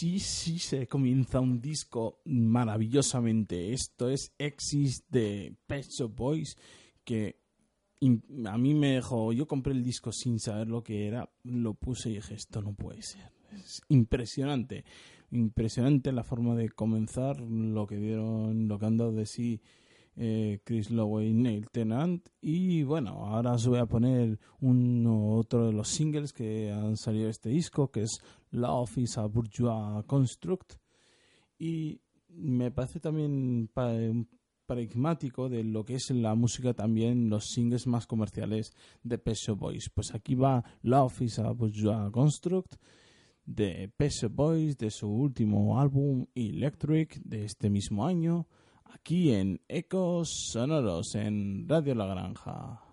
sí, 0.00 0.18
sí 0.18 0.58
se 0.58 0.86
comienza 0.86 1.40
un 1.40 1.60
disco 1.60 2.22
maravillosamente. 2.24 3.74
Esto 3.74 4.08
es 4.08 4.32
Exis 4.38 5.04
de 5.10 5.54
Pet 5.66 5.86
Shop 5.90 6.14
Boys, 6.16 6.56
que 7.04 7.42
a 8.46 8.56
mí 8.56 8.72
me 8.72 8.94
dejó. 8.94 9.34
Yo 9.34 9.46
compré 9.46 9.74
el 9.74 9.84
disco 9.84 10.10
sin 10.10 10.40
saber 10.40 10.68
lo 10.68 10.82
que 10.82 11.06
era, 11.06 11.30
lo 11.42 11.74
puse 11.74 12.08
y 12.08 12.14
dije: 12.14 12.34
Esto 12.34 12.62
no 12.62 12.72
puede 12.72 13.02
ser. 13.02 13.30
Es 13.52 13.82
impresionante. 13.88 14.84
Impresionante 15.32 16.12
la 16.12 16.24
forma 16.24 16.54
de 16.54 16.70
comenzar, 16.70 17.38
lo 17.38 17.86
que 17.86 17.96
dieron, 17.96 18.68
lo 18.68 18.78
que 18.78 18.86
han 18.86 18.96
dado 18.96 19.12
de 19.12 19.26
sí 19.26 19.60
eh, 20.16 20.60
Chris 20.64 20.90
Lowe 20.90 21.24
y 21.24 21.32
Neil 21.32 21.70
Tennant. 21.70 22.28
Y 22.40 22.82
bueno, 22.82 23.26
ahora 23.26 23.52
os 23.52 23.66
voy 23.66 23.78
a 23.78 23.86
poner 23.86 24.38
uno 24.60 25.34
otro 25.36 25.66
de 25.66 25.72
los 25.72 25.88
singles 25.88 26.32
que 26.32 26.70
han 26.70 26.96
salido 26.96 27.24
de 27.24 27.30
este 27.30 27.48
disco, 27.48 27.90
que 27.90 28.02
es 28.02 28.20
Love 28.50 28.98
is 28.98 29.18
a 29.18 29.26
Bourgeois 29.26 30.04
Construct. 30.06 30.74
Y 31.58 32.00
me 32.28 32.70
parece 32.70 33.00
también 33.00 33.70
paradigmático 34.66 35.48
de 35.48 35.64
lo 35.64 35.84
que 35.84 35.94
es 35.94 36.10
la 36.10 36.34
música 36.34 36.74
también 36.74 37.28
los 37.28 37.46
singles 37.46 37.86
más 37.86 38.06
comerciales 38.06 38.72
de 39.02 39.18
Peso 39.18 39.56
Boys. 39.56 39.90
Pues 39.92 40.14
aquí 40.14 40.34
va 40.34 40.64
Love 40.82 41.22
is 41.22 41.38
a 41.38 41.50
Bourgeois 41.50 42.10
Construct 42.12 42.74
de 43.44 43.90
Peso 43.96 44.28
Boys 44.28 44.78
de 44.78 44.90
su 44.90 45.08
último 45.08 45.80
álbum 45.80 46.26
Electric 46.34 47.20
de 47.24 47.44
este 47.44 47.68
mismo 47.68 48.06
año 48.06 48.46
aquí 48.94 49.32
en 49.32 49.60
Ecos 49.68 50.28
Sonoros 50.28 51.14
en 51.14 51.68
Radio 51.68 51.94
La 51.94 52.06
Granja. 52.06 52.89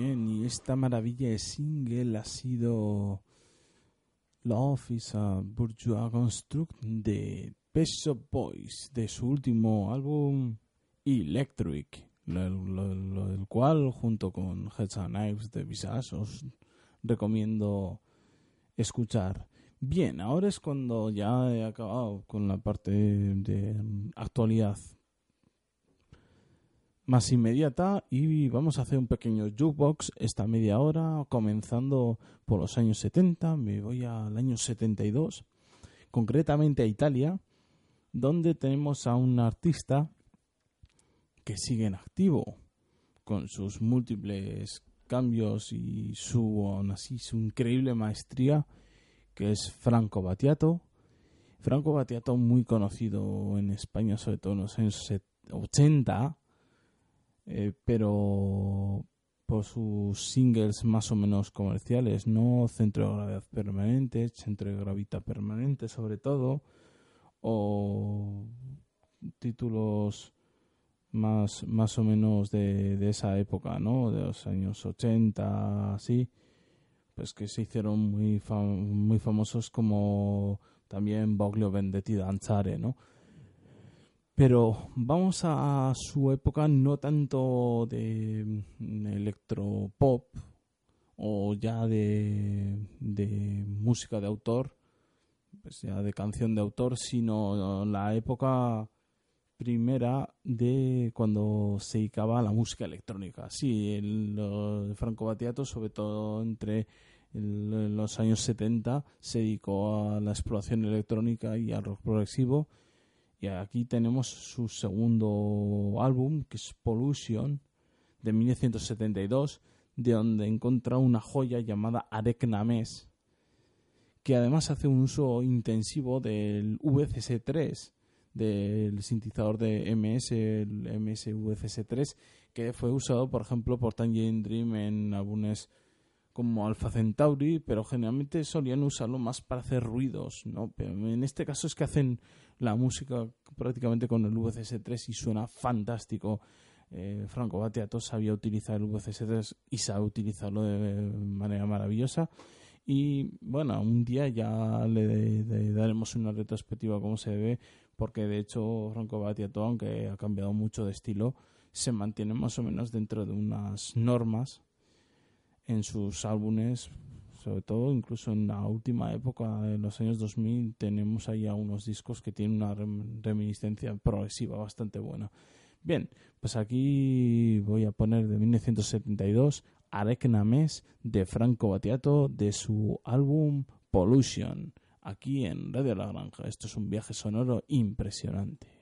Bien, 0.00 0.28
y 0.28 0.44
esta 0.44 0.76
maravilla 0.76 1.30
de 1.30 1.40
single 1.40 2.18
ha 2.18 2.24
sido 2.24 3.20
Love 4.44 4.92
is 4.92 5.12
a 5.16 5.40
Bourgeois 5.42 6.08
Construct 6.12 6.80
de 6.84 7.52
Peso 7.72 8.14
Boys, 8.30 8.92
de 8.94 9.08
su 9.08 9.26
último 9.26 9.92
álbum 9.92 10.56
Electric, 11.04 12.08
el 12.28 13.44
cual 13.48 13.90
junto 13.90 14.30
con 14.30 14.70
Heads 14.78 14.98
and 14.98 15.16
Knives 15.16 15.50
de 15.50 15.64
Visage 15.64 16.14
os 16.14 16.46
recomiendo 17.02 18.00
escuchar. 18.76 19.48
Bien, 19.80 20.20
ahora 20.20 20.46
es 20.46 20.60
cuando 20.60 21.10
ya 21.10 21.52
he 21.52 21.64
acabado 21.64 22.22
con 22.28 22.46
la 22.46 22.58
parte 22.58 22.92
de 22.92 23.74
actualidad 24.14 24.78
más 27.08 27.32
inmediata 27.32 28.04
y 28.10 28.50
vamos 28.50 28.78
a 28.78 28.82
hacer 28.82 28.98
un 28.98 29.06
pequeño 29.06 29.46
jukebox 29.58 30.12
esta 30.16 30.46
media 30.46 30.78
hora 30.78 31.24
comenzando 31.30 32.18
por 32.44 32.60
los 32.60 32.76
años 32.76 32.98
70 32.98 33.56
me 33.56 33.80
voy 33.80 34.04
al 34.04 34.36
año 34.36 34.58
72 34.58 35.46
concretamente 36.10 36.82
a 36.82 36.86
Italia 36.86 37.40
donde 38.12 38.54
tenemos 38.54 39.06
a 39.06 39.16
un 39.16 39.40
artista 39.40 40.10
que 41.44 41.56
sigue 41.56 41.86
en 41.86 41.94
activo 41.94 42.58
con 43.24 43.48
sus 43.48 43.80
múltiples 43.80 44.82
cambios 45.06 45.72
y 45.72 46.12
su 46.14 46.70
así 46.92 47.18
su 47.18 47.38
increíble 47.38 47.94
maestría 47.94 48.66
que 49.32 49.52
es 49.52 49.72
Franco 49.80 50.20
Battiato. 50.20 50.82
Franco 51.60 51.94
Battiato 51.94 52.36
muy 52.36 52.64
conocido 52.64 53.56
en 53.56 53.70
España 53.70 54.18
sobre 54.18 54.36
todo 54.36 54.52
en 54.52 54.58
los 54.58 54.78
años 54.78 55.10
80 55.50 56.36
eh, 57.48 57.72
pero 57.84 59.04
por 59.46 59.64
sus 59.64 60.30
singles 60.30 60.84
más 60.84 61.10
o 61.10 61.16
menos 61.16 61.50
comerciales, 61.50 62.26
no 62.26 62.68
centro 62.68 63.08
de 63.08 63.14
gravedad 63.14 63.44
permanente, 63.50 64.28
centro 64.28 64.70
de 64.70 64.76
gravita 64.76 65.20
permanente 65.22 65.88
sobre 65.88 66.18
todo, 66.18 66.62
o 67.40 68.44
títulos 69.38 70.34
más, 71.12 71.66
más 71.66 71.98
o 71.98 72.04
menos 72.04 72.50
de, 72.50 72.98
de 72.98 73.08
esa 73.08 73.38
época, 73.38 73.78
¿no? 73.78 74.10
De 74.10 74.20
los 74.20 74.46
años 74.46 74.84
80, 74.84 75.94
así, 75.94 76.28
pues 77.14 77.32
que 77.32 77.48
se 77.48 77.62
hicieron 77.62 77.98
muy, 78.10 78.42
muy 78.50 79.18
famosos 79.18 79.70
como 79.70 80.60
también 80.88 81.38
Boglio 81.38 81.70
Vendetti 81.70 82.14
Danzare, 82.14 82.78
¿no? 82.78 82.96
Pero 84.38 84.92
vamos 84.94 85.40
a 85.42 85.92
su 85.96 86.30
época 86.30 86.68
no 86.68 86.96
tanto 86.98 87.88
de 87.90 88.62
mm, 88.78 89.06
electropop 89.08 90.28
o 91.16 91.54
ya 91.54 91.88
de, 91.88 92.78
música 93.80 94.20
de 94.20 94.28
autor, 94.28 94.76
pues 95.60 95.80
ya 95.82 96.00
de 96.04 96.12
canción 96.12 96.54
de 96.54 96.60
autor, 96.60 96.96
sino 96.96 97.84
la 97.84 98.14
época 98.14 98.88
primera 99.56 100.32
de 100.44 101.10
cuando 101.14 101.78
se 101.80 101.98
dedicaba 101.98 102.38
a 102.38 102.42
la 102.42 102.52
música 102.52 102.84
electrónica. 102.84 103.48
Sí, 103.50 103.94
el, 103.94 104.92
Franco 104.94 105.24
Battiato, 105.24 105.64
sobre 105.64 105.90
todo 105.90 106.42
entre 106.42 106.86
los 107.32 108.20
años 108.20 108.38
70, 108.42 109.04
se 109.18 109.40
dedicó 109.40 110.12
a 110.12 110.20
la 110.20 110.30
exploración 110.30 110.84
electrónica 110.84 111.58
y 111.58 111.72
al 111.72 111.82
rock 111.82 112.02
progresivo 112.02 112.68
y 113.40 113.46
aquí 113.46 113.84
tenemos 113.84 114.26
su 114.28 114.68
segundo 114.68 116.02
álbum, 116.02 116.44
que 116.44 116.56
es 116.56 116.74
Pollution, 116.82 117.60
de 118.22 118.32
1972, 118.32 119.60
de 119.96 120.12
donde 120.12 120.46
encontrado 120.46 121.00
una 121.00 121.20
joya 121.20 121.60
llamada 121.60 122.06
Areknames, 122.10 123.08
que 124.22 124.36
además 124.36 124.70
hace 124.70 124.88
un 124.88 125.02
uso 125.02 125.42
intensivo 125.42 126.20
del 126.20 126.78
VCS3, 126.80 127.92
del 128.34 129.02
sintetizador 129.02 129.58
de 129.58 129.94
MS, 129.94 130.32
el 130.32 131.00
MS 131.00 131.28
VCS3, 131.28 132.16
que 132.52 132.72
fue 132.72 132.90
usado, 132.90 133.30
por 133.30 133.42
ejemplo, 133.42 133.78
por 133.78 133.94
Tangerine 133.94 134.42
Dream 134.42 134.74
en 134.74 135.14
álbumes 135.14 135.70
como 136.38 136.68
Alpha 136.68 136.88
Centauri, 136.88 137.58
pero 137.58 137.82
generalmente 137.82 138.44
solían 138.44 138.84
usarlo 138.84 139.18
más 139.18 139.40
para 139.40 139.60
hacer 139.60 139.82
ruidos, 139.82 140.46
¿no? 140.46 140.72
Pero 140.76 140.92
en 140.92 141.24
este 141.24 141.44
caso 141.44 141.66
es 141.66 141.74
que 141.74 141.82
hacen 141.82 142.20
la 142.60 142.76
música 142.76 143.28
prácticamente 143.56 144.06
con 144.06 144.24
el 144.24 144.30
VCS3 144.30 145.08
y 145.08 145.14
suena 145.14 145.48
fantástico. 145.48 146.40
Eh, 146.92 147.26
Franco 147.26 147.58
Battiato 147.58 147.98
sabía 147.98 148.32
utilizar 148.32 148.76
el 148.76 148.86
VCS3 148.86 149.52
y 149.68 149.78
sabe 149.78 150.04
utilizarlo 150.04 150.62
de 150.62 151.10
manera 151.10 151.66
maravillosa. 151.66 152.30
Y 152.86 153.32
bueno, 153.40 153.82
un 153.82 154.04
día 154.04 154.28
ya 154.28 154.86
le, 154.86 155.42
daremos 155.72 156.14
una 156.14 156.30
retrospectiva 156.30 157.00
como 157.00 157.16
se 157.16 157.36
ve, 157.36 157.58
porque 157.96 158.28
de 158.28 158.38
hecho 158.38 158.92
Franco 158.94 159.18
Battiato, 159.18 159.64
aunque 159.64 160.08
ha 160.08 160.16
cambiado 160.16 160.52
mucho 160.52 160.84
de 160.84 160.92
estilo, 160.92 161.34
se 161.72 161.90
mantiene 161.90 162.32
más 162.34 162.60
o 162.60 162.62
menos 162.62 162.92
dentro 162.92 163.26
de 163.26 163.32
unas 163.32 163.96
normas 163.96 164.62
en 165.68 165.84
sus 165.84 166.24
álbumes 166.24 166.90
sobre 167.48 167.62
todo 167.62 167.92
incluso 167.92 168.32
en 168.32 168.46
la 168.46 168.60
última 168.66 169.12
época, 169.12 169.44
en 169.64 169.80
los 169.80 170.00
años 170.00 170.18
2000, 170.18 170.74
tenemos 170.76 171.28
ahí 171.28 171.48
unos 171.48 171.84
discos 171.86 172.20
que 172.20 172.32
tienen 172.32 172.62
una 172.62 172.74
reminiscencia 172.74 173.94
progresiva 173.96 174.58
bastante 174.58 174.98
buena. 174.98 175.30
Bien, 175.82 176.10
pues 176.40 176.56
aquí 176.56 177.60
voy 177.60 177.84
a 177.84 177.92
poner 177.92 178.26
de 178.26 178.38
1972 178.38 179.64
Arekna 179.90 180.44
Mes 180.44 180.84
de 181.02 181.24
Franco 181.24 181.70
Battiato 181.70 182.28
de 182.28 182.52
su 182.52 183.00
álbum 183.04 183.64
Pollution, 183.90 184.74
aquí 185.00 185.46
en 185.46 185.72
Radio 185.72 185.94
La 185.94 186.06
Granja. 186.08 186.46
Esto 186.46 186.66
es 186.66 186.76
un 186.76 186.90
viaje 186.90 187.14
sonoro 187.14 187.64
impresionante. 187.68 188.77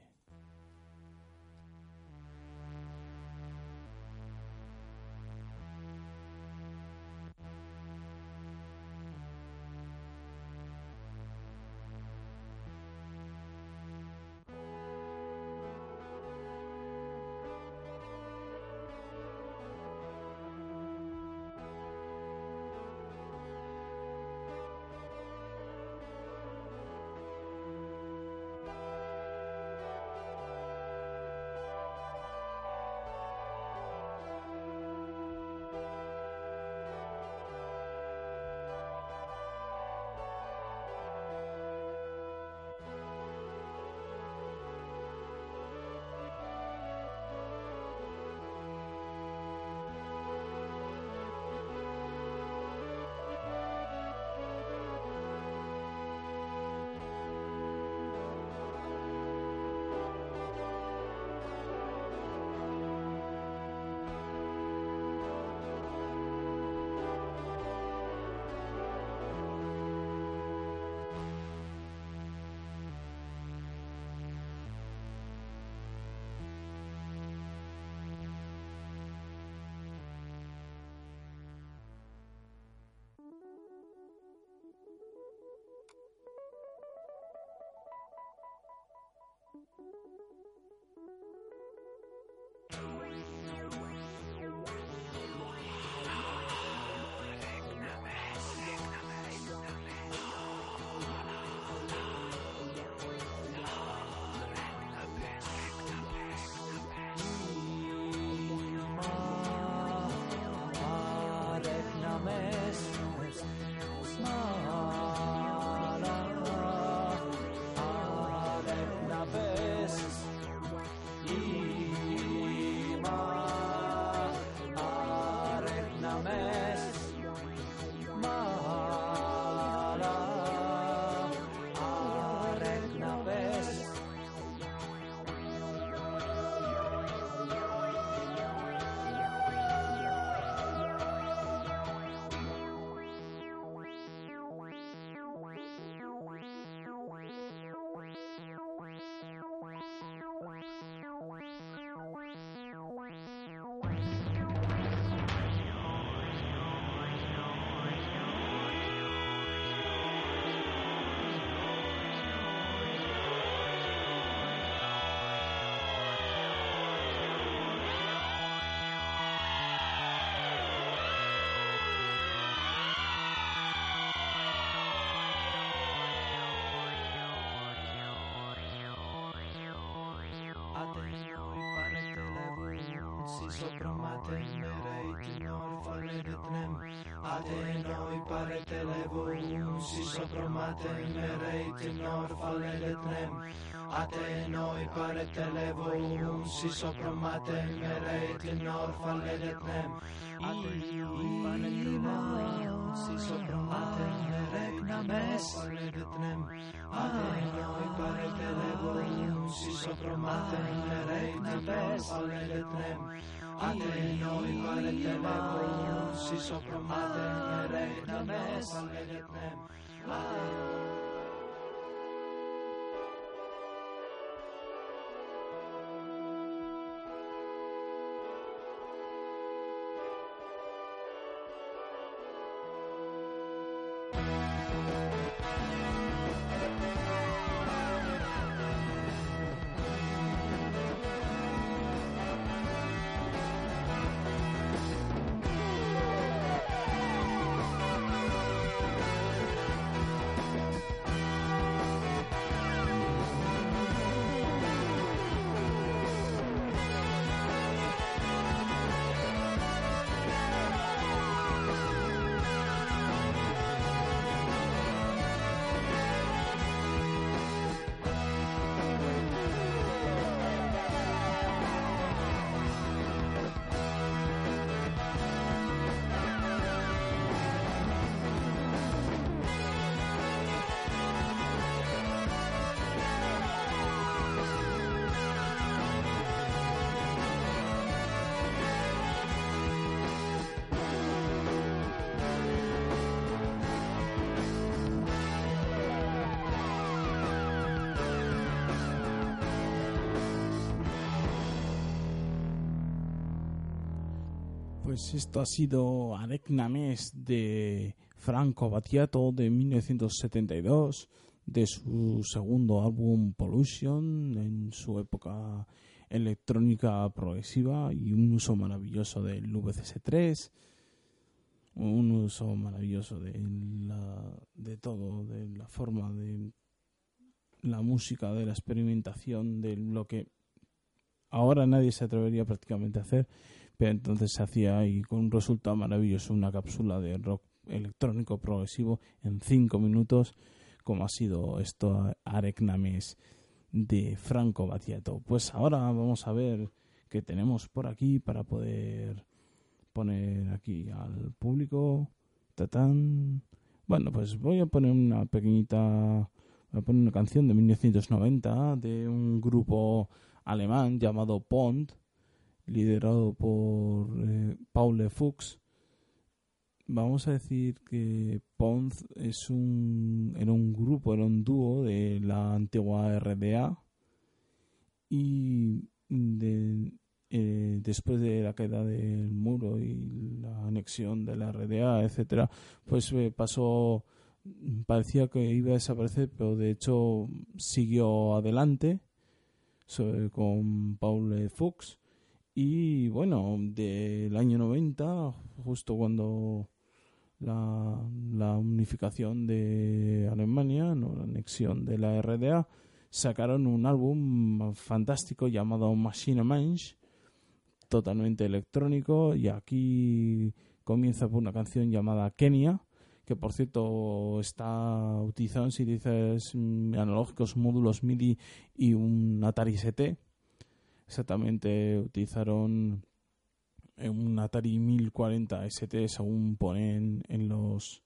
sopromate 183.50 184.38
mereitinor 184.60 185.76
noi 187.26 188.22
pare 188.28 188.62
paretelevum 188.66 189.80
si 189.80 190.02
sopromate 190.02 190.88
mereitinor 191.14 192.28
noi 194.48 194.88
pare 194.94 195.26
paretelevum 195.34 196.44
si 196.44 196.68
sopromate 196.68 197.58
mereitinor 197.80 198.90
falerutnem 199.00 199.90
adenoi 200.48 201.26
paretelevum 201.42 202.94
si 202.94 203.16
sopromate 203.26 204.06
mereitnames 204.28 205.44
noi 206.96 207.42
pare 207.52 207.86
paretelevum 207.98 209.48
si 209.48 209.70
sopromate 209.82 210.58
mereitnames 210.88 212.02
falerutnem 212.08 212.98
Ateneo 213.58 214.46
y 214.46 214.62
paretemem, 214.62 216.14
si 216.14 216.38
sopro 216.38 216.80
mater, 216.80 217.70
regnamem, 217.70 218.62
salve 218.62 219.24
Pues 304.96 305.12
esto 305.12 305.42
ha 305.42 305.44
sido 305.44 306.16
Arecna 306.16 306.70
Mes 306.70 307.12
de 307.14 307.94
Franco 308.16 308.70
Battiato 308.70 309.30
de 309.30 309.50
1972, 309.50 311.10
de 311.44 311.66
su 311.66 312.22
segundo 312.24 312.82
álbum 312.82 313.34
Pollution, 313.34 314.38
en 314.38 314.72
su 314.72 314.98
época 314.98 315.66
electrónica 316.08 317.06
progresiva 317.10 317.92
y 317.92 318.10
un 318.10 318.32
uso 318.32 318.56
maravilloso 318.56 319.22
del 319.22 319.52
VCS3, 319.52 320.50
un 321.74 322.10
uso 322.12 322.56
maravilloso 322.56 323.20
de, 323.20 323.38
la, 323.86 324.32
de 324.54 324.78
todo, 324.78 325.24
de 325.26 325.46
la 325.58 325.68
forma 325.68 326.10
de 326.10 326.52
la 327.60 327.82
música, 327.82 328.32
de 328.32 328.46
la 328.46 328.52
experimentación, 328.52 329.60
de 329.60 329.76
lo 329.76 330.06
que 330.06 330.28
ahora 331.28 331.66
nadie 331.66 331.92
se 331.92 332.04
atrevería 332.06 332.46
prácticamente 332.46 332.98
a 332.98 333.02
hacer 333.02 333.28
pero 333.76 333.90
entonces 333.90 334.32
se 334.32 334.42
hacía 334.42 334.78
ahí 334.78 335.02
con 335.02 335.18
un 335.20 335.30
resultado 335.30 335.76
maravilloso 335.76 336.32
una 336.32 336.52
cápsula 336.52 337.00
de 337.00 337.18
rock 337.18 337.42
electrónico 337.66 338.38
progresivo 338.38 339.00
en 339.22 339.40
cinco 339.40 339.78
minutos 339.78 340.34
como 340.86 341.04
ha 341.04 341.08
sido 341.08 341.58
esto 341.58 342.14
Arecnames 342.24 343.18
de 343.72 344.16
Franco 344.16 344.68
Battiato. 344.68 345.20
Pues 345.26 345.52
ahora 345.52 345.78
vamos 345.78 346.28
a 346.28 346.32
ver 346.32 346.70
qué 347.08 347.22
tenemos 347.22 347.68
por 347.68 347.88
aquí 347.88 348.20
para 348.20 348.44
poder 348.44 349.26
poner 349.92 350.48
aquí 350.50 350.88
al 350.90 351.32
público. 351.40 352.08
Tatán. 352.54 353.42
Bueno, 353.88 354.12
pues 354.12 354.38
voy 354.38 354.60
a 354.60 354.66
poner 354.66 354.92
una 354.92 355.26
pequeñita 355.26 356.30
voy 356.70 356.80
a 356.80 356.82
poner 356.82 357.02
una 357.02 357.12
canción 357.12 357.48
de 357.48 357.54
1990 357.54 358.76
de 358.76 359.08
un 359.08 359.40
grupo 359.40 360.08
alemán 360.44 361.00
llamado 361.00 361.40
Pond 361.40 361.90
liderado 362.66 363.32
por 363.32 364.08
eh, 364.18 364.56
Paul 364.72 365.08
Fuchs. 365.10 365.58
Vamos 366.88 367.26
a 367.26 367.32
decir 367.32 367.80
que 367.80 368.40
Pons 368.56 369.06
es 369.16 369.50
un, 369.50 370.36
era 370.38 370.52
un 370.52 370.72
grupo, 370.72 371.14
era 371.14 371.24
un 371.24 371.42
dúo 371.42 371.82
de 371.82 372.20
la 372.20 372.54
antigua 372.54 373.18
RDA 373.18 373.76
y 375.10 375.82
eh, 377.30 377.80
después 377.82 378.20
de 378.20 378.42
la 378.42 378.52
caída 378.52 378.84
del 378.84 379.30
muro 379.30 379.80
y 379.80 379.94
la 380.40 380.64
anexión 380.66 381.24
de 381.24 381.36
la 381.36 381.50
RDA, 381.50 382.04
etcétera, 382.04 382.48
pues 382.84 383.12
eh, 383.12 383.32
pasó, 383.34 384.04
parecía 384.86 385.26
que 385.26 385.44
iba 385.44 385.70
a 385.70 385.74
desaparecer, 385.74 386.30
pero 386.30 386.56
de 386.56 386.70
hecho 386.70 387.28
siguió 387.56 388.36
adelante 388.36 389.00
con 390.32 390.96
Paul 390.98 391.50
Fuchs 391.50 391.98
y 392.58 393.08
bueno, 393.10 393.58
del 393.60 394.34
año 394.34 394.56
90, 394.56 395.30
justo 395.62 395.94
cuando 395.94 396.70
la, 397.38 398.56
unificación 398.58 399.46
de 399.46 400.26
Alemania, 400.32 400.94
¿no? 400.94 401.14
la 401.14 401.24
anexión 401.24 401.84
de 401.84 401.98
la 401.98 402.22
RDA, 402.22 402.66
sacaron 403.10 403.66
un 403.66 403.84
álbum 403.84 404.72
fantástico 404.72 405.48
llamado 405.48 405.94
Machine 405.94 406.44
Mensch, 406.44 406.96
totalmente 407.90 408.46
electrónico, 408.46 409.34
y 409.34 409.48
aquí 409.48 410.54
comienza 410.82 411.28
por 411.28 411.40
una 411.40 411.52
canción 411.52 411.90
llamada 411.90 412.30
Kenia, 412.30 412.80
que 413.26 413.36
por 413.36 413.52
cierto 413.52 414.40
está 414.40 415.20
utilizando 415.20 415.70
si 415.70 415.84
dices 415.84 416.54
analógicos, 416.54 417.54
módulos 417.54 418.02
MIDI 418.02 418.38
y 418.74 418.94
un 418.94 419.44
Atari 419.44 419.74
ST 419.74 420.16
exactamente 421.06 421.98
utilizaron 421.98 423.04
un 423.98 424.38
Atari 424.38 424.78
1040 424.78 425.66
ST 425.66 426.08
según 426.08 426.56
ponen 426.56 427.22
en 427.28 427.48
los 427.48 428.02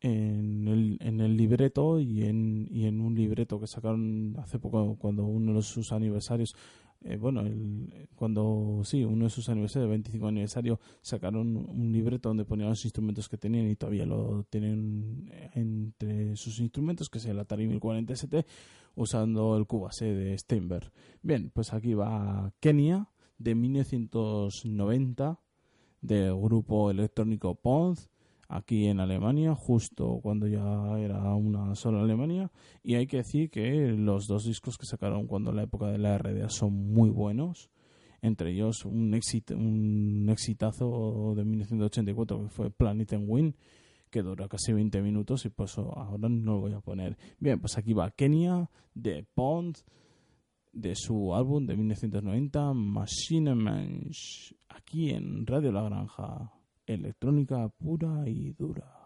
en 0.00 0.68
el, 0.68 0.98
en 1.00 1.20
el 1.20 1.36
libreto 1.36 1.98
y 1.98 2.24
en, 2.24 2.68
y 2.70 2.86
en 2.86 3.00
un 3.00 3.14
libreto 3.14 3.58
que 3.58 3.66
sacaron 3.66 4.36
hace 4.38 4.58
poco 4.58 4.96
cuando 4.96 5.24
uno 5.24 5.54
de 5.54 5.62
sus 5.62 5.90
aniversarios 5.90 6.54
eh, 7.02 7.16
bueno 7.16 7.40
el, 7.40 8.08
cuando 8.14 8.82
sí 8.84 9.04
uno 9.04 9.24
de 9.24 9.30
sus 9.30 9.48
aniversarios 9.48 9.86
el 9.86 9.90
25 9.90 10.28
aniversario 10.28 10.78
sacaron 11.00 11.56
un 11.56 11.92
libreto 11.92 12.28
donde 12.28 12.44
ponían 12.44 12.70
los 12.70 12.84
instrumentos 12.84 13.28
que 13.28 13.38
tenían 13.38 13.68
y 13.68 13.74
todavía 13.74 14.06
lo 14.06 14.44
tienen 14.44 15.32
entre 15.54 16.36
sus 16.36 16.60
instrumentos 16.60 17.08
que 17.08 17.18
es 17.18 17.26
el 17.26 17.38
Atari 17.38 17.66
1040 17.66 18.12
ST 18.12 18.46
usando 18.98 19.56
el 19.56 19.66
Cubase 19.66 20.12
de 20.12 20.36
Steinberg. 20.36 20.92
Bien, 21.22 21.50
pues 21.54 21.72
aquí 21.72 21.94
va 21.94 22.52
Kenia 22.60 23.08
de 23.38 23.54
1990 23.54 25.40
del 26.00 26.36
grupo 26.36 26.90
electrónico 26.90 27.54
Ponz 27.54 28.10
aquí 28.48 28.86
en 28.86 28.98
Alemania, 28.98 29.54
justo 29.54 30.18
cuando 30.20 30.48
ya 30.48 30.98
era 30.98 31.34
una 31.34 31.74
sola 31.76 32.00
Alemania. 32.02 32.50
Y 32.82 32.96
hay 32.96 33.06
que 33.06 33.18
decir 33.18 33.50
que 33.50 33.92
los 33.92 34.26
dos 34.26 34.44
discos 34.44 34.76
que 34.76 34.86
sacaron 34.86 35.26
cuando 35.26 35.52
la 35.52 35.62
época 35.62 35.86
de 35.86 35.98
la 35.98 36.18
RDA 36.18 36.48
son 36.48 36.92
muy 36.92 37.10
buenos. 37.10 37.70
Entre 38.20 38.50
ellos 38.50 38.84
un, 38.84 39.14
éxito, 39.14 39.54
un 39.56 40.28
exitazo 40.28 41.34
de 41.36 41.44
1984 41.44 42.42
que 42.42 42.48
fue 42.48 42.70
Planet 42.70 43.12
and 43.12 43.26
Wind 43.28 43.54
que 44.08 44.22
dura 44.22 44.48
casi 44.48 44.72
20 44.72 45.02
minutos 45.02 45.44
y 45.44 45.50
pues 45.50 45.78
ahora 45.78 46.28
no 46.28 46.54
lo 46.54 46.60
voy 46.60 46.72
a 46.72 46.80
poner. 46.80 47.16
Bien, 47.38 47.60
pues 47.60 47.78
aquí 47.78 47.92
va 47.92 48.10
Kenia 48.10 48.70
de 48.94 49.24
Pond 49.34 49.76
de 50.72 50.94
su 50.94 51.34
álbum 51.34 51.66
de 51.66 51.76
1990 51.76 52.72
Machine 52.74 53.54
Mensch 53.54 54.54
aquí 54.68 55.10
en 55.10 55.46
Radio 55.46 55.72
La 55.72 55.82
Granja 55.82 56.52
electrónica 56.86 57.68
pura 57.68 58.28
y 58.28 58.52
dura 58.52 58.97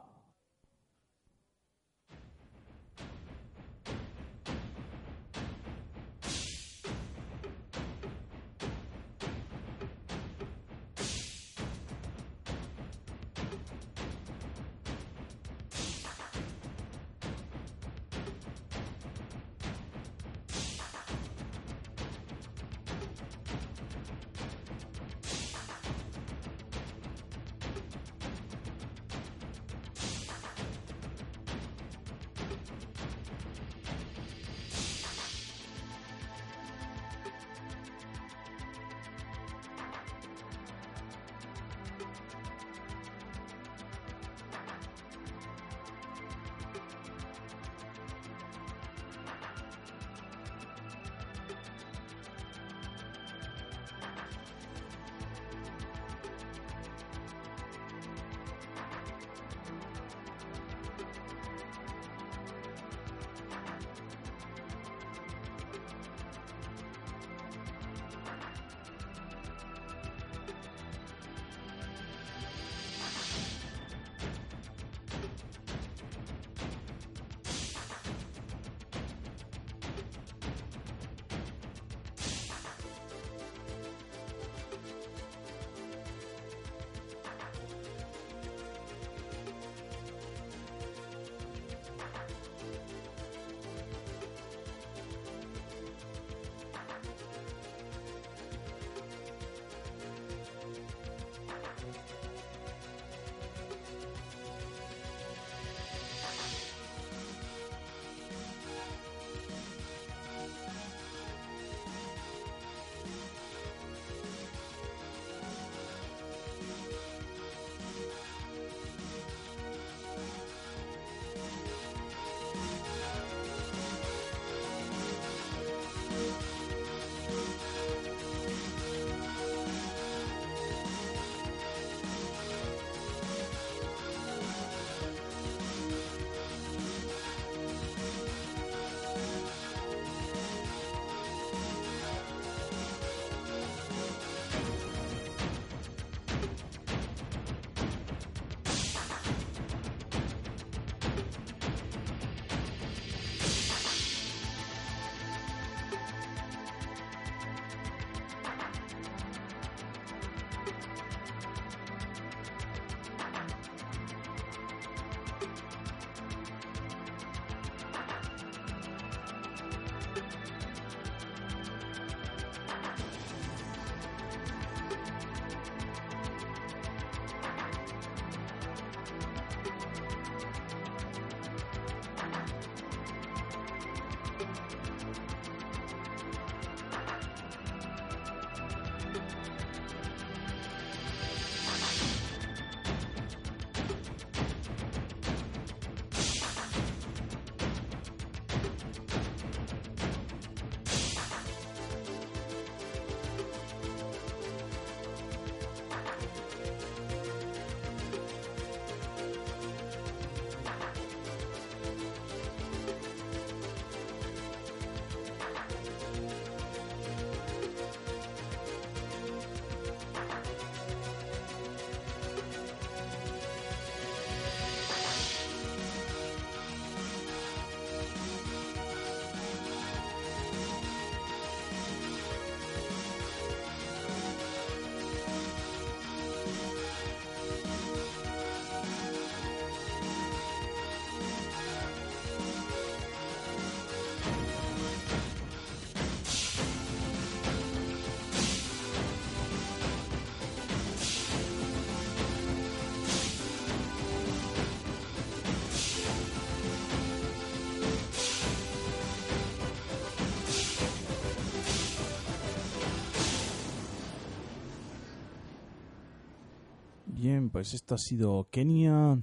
Pues 267.51 267.75
esto 267.75 267.95
ha 267.95 267.99
sido 267.99 268.49
Kenia 268.51 269.19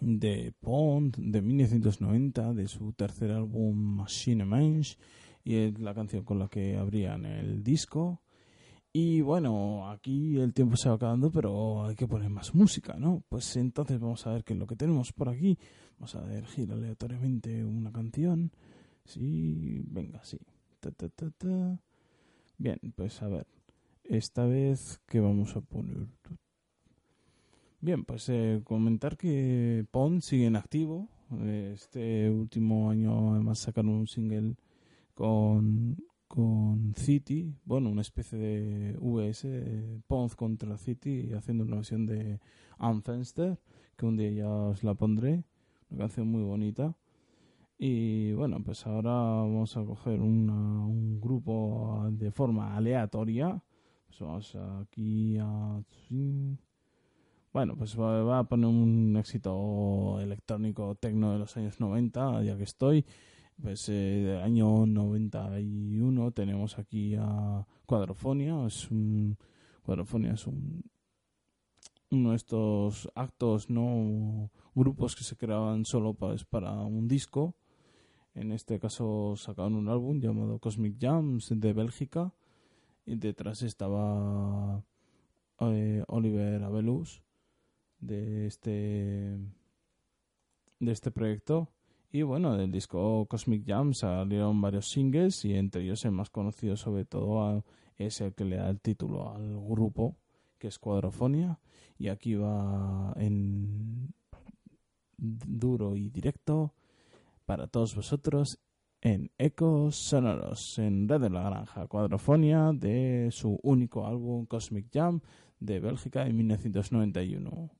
de 0.00 0.52
Pond 0.60 1.16
de 1.16 1.42
1990 1.42 2.54
de 2.54 2.68
su 2.68 2.92
tercer 2.92 3.30
álbum 3.30 3.76
Machine 3.96 4.44
Mange 4.44 4.96
y 5.44 5.56
es 5.56 5.78
la 5.78 5.94
canción 5.94 6.24
con 6.24 6.38
la 6.38 6.48
que 6.48 6.76
abrían 6.76 7.26
el 7.26 7.62
disco. 7.62 8.22
Y 8.92 9.20
bueno, 9.20 9.90
aquí 9.90 10.38
el 10.38 10.54
tiempo 10.54 10.76
se 10.76 10.88
va 10.88 10.94
acabando, 10.94 11.30
pero 11.30 11.84
hay 11.86 11.96
que 11.96 12.06
poner 12.06 12.30
más 12.30 12.54
música, 12.54 12.94
¿no? 12.96 13.22
Pues 13.28 13.56
entonces 13.56 14.00
vamos 14.00 14.26
a 14.26 14.32
ver 14.32 14.44
qué 14.44 14.54
es 14.54 14.58
lo 14.58 14.66
que 14.66 14.76
tenemos 14.76 15.12
por 15.12 15.28
aquí. 15.28 15.58
Vamos 15.98 16.14
a 16.14 16.24
elegir 16.32 16.70
aleatoriamente 16.72 17.64
una 17.64 17.92
canción. 17.92 18.52
Sí, 19.04 19.82
venga, 19.86 20.24
sí. 20.24 20.38
ta, 20.80 20.90
ta, 20.92 21.08
ta. 21.10 21.80
Bien, 22.56 22.78
pues 22.94 23.20
a 23.22 23.28
ver. 23.28 23.46
Esta 24.04 24.44
vez, 24.44 25.00
¿qué 25.06 25.20
vamos 25.20 25.56
a 25.56 25.60
poner? 25.60 26.06
Bien, 27.84 28.02
pues 28.02 28.30
eh, 28.30 28.62
comentar 28.64 29.18
que 29.18 29.84
Pond 29.90 30.22
sigue 30.22 30.46
en 30.46 30.56
activo. 30.56 31.10
Este 31.44 32.30
último 32.30 32.88
año 32.88 33.34
además 33.34 33.58
sacaron 33.58 33.90
un 33.90 34.06
single 34.06 34.56
con, 35.12 35.98
con 36.26 36.94
City, 36.96 37.54
bueno, 37.66 37.90
una 37.90 38.00
especie 38.00 38.38
de 38.38 38.96
VS, 38.98 40.00
Pond 40.06 40.34
contra 40.34 40.78
City, 40.78 41.34
haciendo 41.34 41.64
una 41.64 41.76
versión 41.76 42.06
de 42.06 42.40
Unfenster, 42.80 43.60
que 43.98 44.06
un 44.06 44.16
día 44.16 44.30
ya 44.30 44.48
os 44.48 44.82
la 44.82 44.94
pondré, 44.94 45.44
una 45.90 45.98
canción 46.04 46.28
muy 46.28 46.42
bonita. 46.42 46.96
Y 47.76 48.32
bueno, 48.32 48.62
pues 48.64 48.86
ahora 48.86 49.12
vamos 49.12 49.76
a 49.76 49.84
coger 49.84 50.22
una, 50.22 50.86
un 50.86 51.20
grupo 51.20 52.06
de 52.12 52.30
forma 52.30 52.74
aleatoria. 52.78 53.62
Pues 54.06 54.20
vamos 54.20 54.56
aquí 54.80 55.36
a... 55.36 55.82
Bueno, 57.54 57.76
pues 57.76 57.96
va 57.96 58.40
a 58.40 58.48
poner 58.48 58.66
un 58.66 59.16
éxito 59.16 60.18
electrónico 60.20 60.96
tecno 60.96 61.32
de 61.32 61.38
los 61.38 61.56
años 61.56 61.78
90, 61.78 62.42
ya 62.42 62.56
que 62.56 62.64
estoy. 62.64 63.06
Pues 63.62 63.88
eh, 63.90 64.40
año 64.42 64.84
91 64.86 66.32
tenemos 66.32 66.80
aquí 66.80 67.14
a 67.14 67.64
Cuadrofonia. 67.86 68.66
Es 68.66 68.90
un, 68.90 69.38
Cuadrofonia 69.84 70.32
es 70.32 70.48
un, 70.48 70.82
uno 72.10 72.30
de 72.30 72.36
estos 72.36 73.08
actos, 73.14 73.70
no 73.70 74.50
grupos 74.74 75.14
que 75.14 75.22
se 75.22 75.36
creaban 75.36 75.84
solo 75.84 76.14
pues, 76.14 76.44
para 76.44 76.72
un 76.72 77.06
disco. 77.06 77.54
En 78.34 78.50
este 78.50 78.80
caso 78.80 79.34
sacaron 79.36 79.76
un 79.76 79.88
álbum 79.88 80.18
llamado 80.18 80.58
Cosmic 80.58 80.96
Jams 81.00 81.52
de 81.54 81.72
Bélgica. 81.72 82.34
Y 83.06 83.14
detrás 83.14 83.62
estaba 83.62 84.82
eh, 85.60 86.02
Oliver 86.08 86.64
Abelus 86.64 87.22
de 88.06 88.46
este 88.46 89.38
de 90.80 90.92
este 90.92 91.10
proyecto. 91.10 91.68
Y 92.10 92.22
bueno 92.22 92.56
del 92.56 92.70
disco 92.70 93.26
Cosmic 93.26 93.66
Jam 93.66 93.92
salieron 93.92 94.60
varios 94.60 94.88
singles 94.88 95.44
y 95.44 95.54
entre 95.54 95.82
ellos 95.82 96.04
el 96.04 96.12
más 96.12 96.30
conocido 96.30 96.76
sobre 96.76 97.04
todo 97.04 97.64
es 97.96 98.20
el 98.20 98.34
que 98.34 98.44
le 98.44 98.56
da 98.56 98.70
el 98.70 98.80
título 98.80 99.34
al 99.34 99.58
grupo 99.58 100.16
que 100.58 100.68
es 100.68 100.78
Cuadrofonia 100.78 101.58
y 101.98 102.08
aquí 102.08 102.34
va 102.36 103.12
en 103.16 104.14
duro 105.16 105.96
y 105.96 106.08
directo 106.08 106.74
para 107.46 107.66
todos 107.66 107.96
vosotros 107.96 108.60
en 109.00 109.32
Ecos 109.36 109.96
Sonoros 109.96 110.78
en 110.78 111.08
Red 111.08 111.22
de 111.22 111.30
la 111.30 111.42
Granja 111.42 111.86
Cuadrofonia 111.88 112.70
de 112.72 113.28
su 113.32 113.58
único 113.62 114.06
álbum 114.06 114.46
Cosmic 114.46 114.86
Jam 114.92 115.20
de 115.58 115.80
Bélgica 115.80 116.26
en 116.26 116.36
1991 116.36 117.70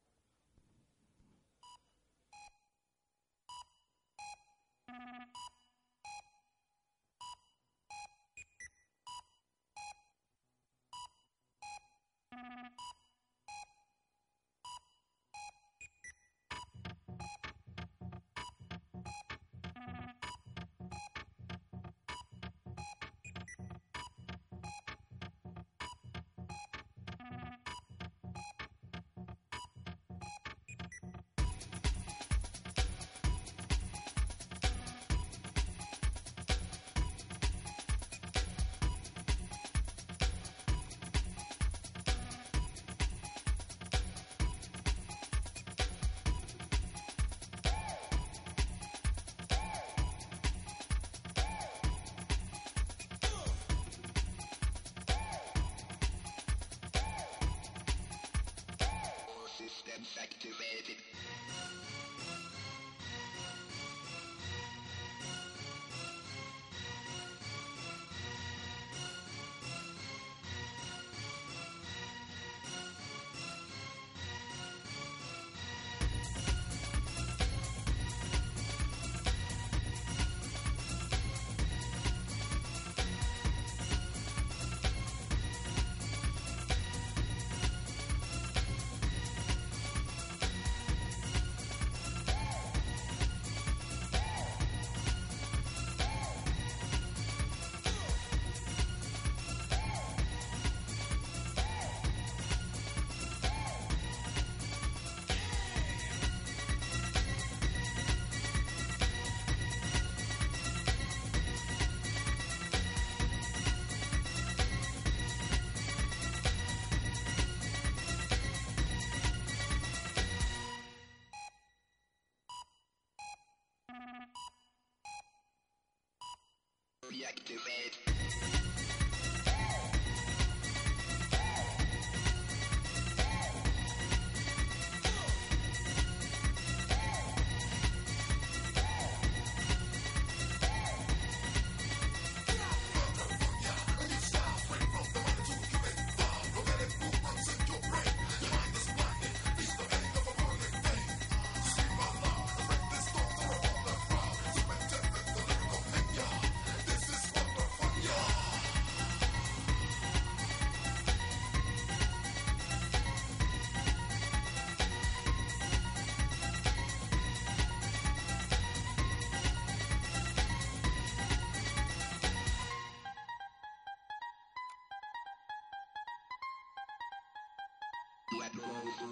Reactivate. 127.10 128.13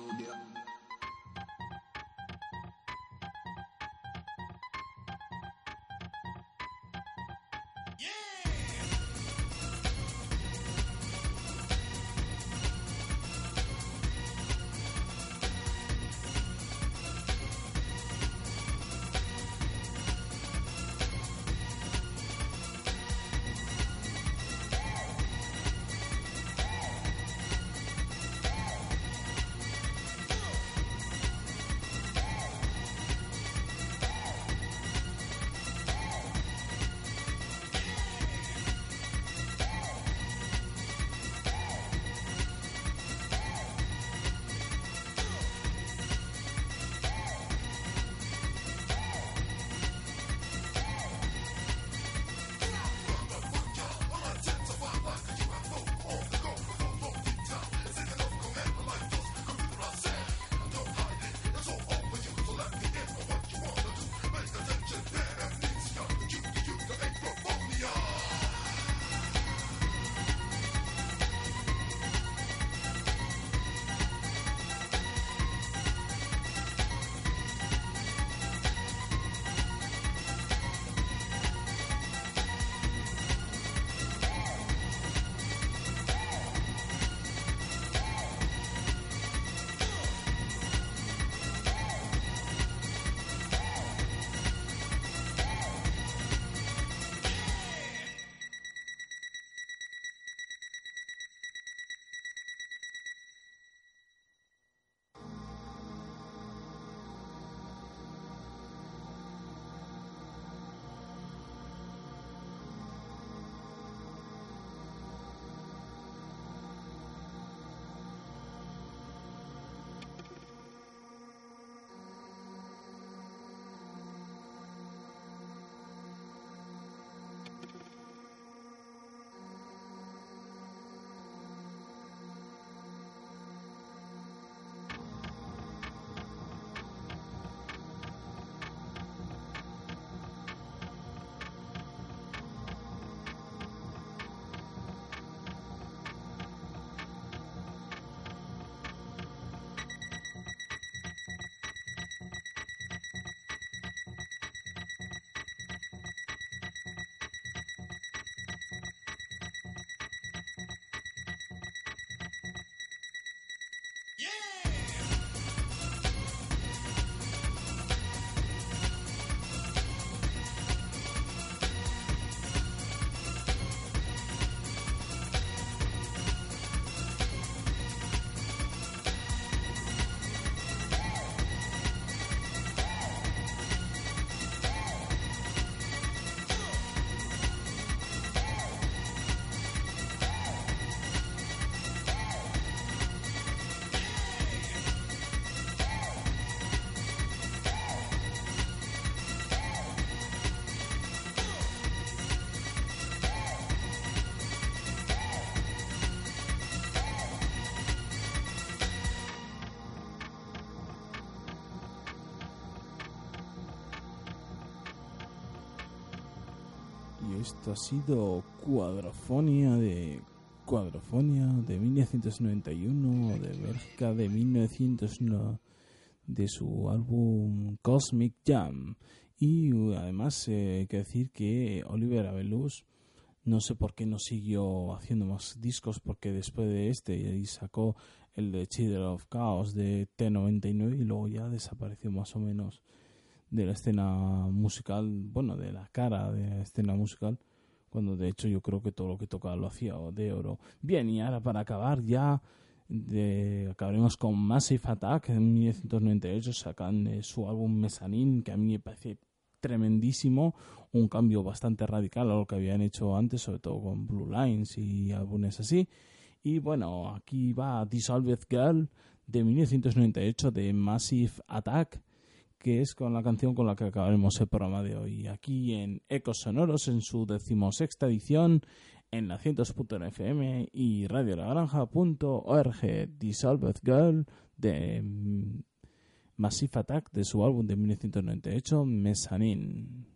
Yeah. 0.00 0.51
Esto 217.42 217.72
ha 217.72 217.76
sido 217.76 218.44
Cuadrofonia 218.64 219.74
de 219.74 220.22
Cuadrofonia 220.64 221.44
de 221.66 221.76
1991 221.76 223.36
de 223.36 223.48
Bélgica 223.58 224.14
de 224.14 224.28
1909 224.28 225.58
de 226.24 226.46
su 226.46 226.88
álbum 226.88 227.76
Cosmic 227.82 228.36
Jam. 228.46 228.94
Y 229.36 229.72
uh, 229.72 229.96
además 229.96 230.46
eh, 230.46 230.78
hay 230.78 230.86
que 230.86 230.98
decir 230.98 231.32
que 231.32 231.82
Oliver 231.88 232.28
Abelus 232.28 232.84
no 233.42 233.60
sé 233.60 233.74
por 233.74 233.94
qué 233.94 234.06
no 234.06 234.20
siguió 234.20 234.94
haciendo 234.94 235.26
más 235.26 235.60
discos 235.60 235.98
porque 235.98 236.30
después 236.30 236.68
de 236.68 236.90
este 236.90 237.44
sacó 237.46 237.96
el 238.36 238.52
de 238.52 238.68
Children 238.68 239.02
of 239.02 239.26
Chaos 239.28 239.74
de 239.74 240.08
T99 240.16 241.00
y 241.00 241.04
luego 241.04 241.26
ya 241.26 241.48
desapareció 241.48 242.12
más 242.12 242.36
o 242.36 242.38
menos 242.38 242.82
de 243.52 243.66
la 243.66 243.72
escena 243.72 244.48
musical, 244.50 245.08
bueno, 245.26 245.56
de 245.56 245.72
la 245.72 245.86
cara 245.92 246.32
de 246.32 246.48
la 246.48 246.62
escena 246.62 246.94
musical, 246.94 247.38
cuando 247.90 248.16
de 248.16 248.28
hecho 248.28 248.48
yo 248.48 248.62
creo 248.62 248.82
que 248.82 248.92
todo 248.92 249.08
lo 249.08 249.18
que 249.18 249.26
tocaba 249.26 249.54
lo 249.54 249.66
hacía 249.66 249.94
de 250.12 250.32
oro. 250.32 250.58
Bien, 250.80 251.08
y 251.10 251.20
ahora 251.20 251.40
para 251.40 251.60
acabar 251.60 252.02
ya 252.02 252.42
de, 252.88 253.68
acabaremos 253.70 254.16
con 254.16 254.38
Massive 254.38 254.82
Attack 254.84 255.28
en 255.28 255.52
1998 255.52 256.52
sacan 256.52 257.22
su 257.22 257.48
álbum 257.48 257.74
Mezzanine 257.74 258.42
que 258.42 258.52
a 258.52 258.56
mí 258.56 258.72
me 258.72 258.80
parece 258.80 259.18
tremendísimo, 259.60 260.54
un 260.92 261.08
cambio 261.08 261.42
bastante 261.42 261.86
radical 261.86 262.30
a 262.30 262.34
lo 262.34 262.46
que 262.46 262.56
habían 262.56 262.80
hecho 262.80 263.16
antes, 263.16 263.42
sobre 263.42 263.60
todo 263.60 263.80
con 263.82 264.06
Blue 264.06 264.30
Lines 264.30 264.76
y 264.78 265.12
álbumes 265.12 265.60
así. 265.60 265.88
Y 266.42 266.58
bueno, 266.58 267.14
aquí 267.14 267.52
va 267.52 267.84
Dissolved 267.84 268.40
Girl 268.48 268.88
de 269.26 269.44
1998 269.44 270.50
de 270.50 270.72
Massive 270.72 271.32
Attack, 271.46 272.00
que 272.62 272.80
es 272.80 272.94
con 272.94 273.12
la 273.12 273.24
canción 273.24 273.56
con 273.56 273.66
la 273.66 273.74
que 273.74 273.84
acabaremos 273.84 274.40
el 274.40 274.46
programa 274.46 274.84
de 274.84 274.96
hoy. 274.96 275.26
Aquí 275.26 275.74
en 275.74 276.00
Ecos 276.08 276.42
Sonoros, 276.42 276.86
en 276.86 277.00
su 277.00 277.26
decimosexta 277.26 278.06
edición, 278.06 278.62
en 279.10 279.26
la 279.26 279.38
100.fm 279.38 280.68
y 280.72 281.08
radiolagranja.org. 281.08 283.18
Dissolved 283.18 283.78
Girl 283.84 284.26
de 284.56 285.02
Massive 286.36 286.70
Attack 286.74 287.10
de 287.10 287.24
su 287.24 287.44
álbum 287.44 287.66
de 287.66 287.74
1998, 287.74 288.84
Mezzanine. 288.84 290.11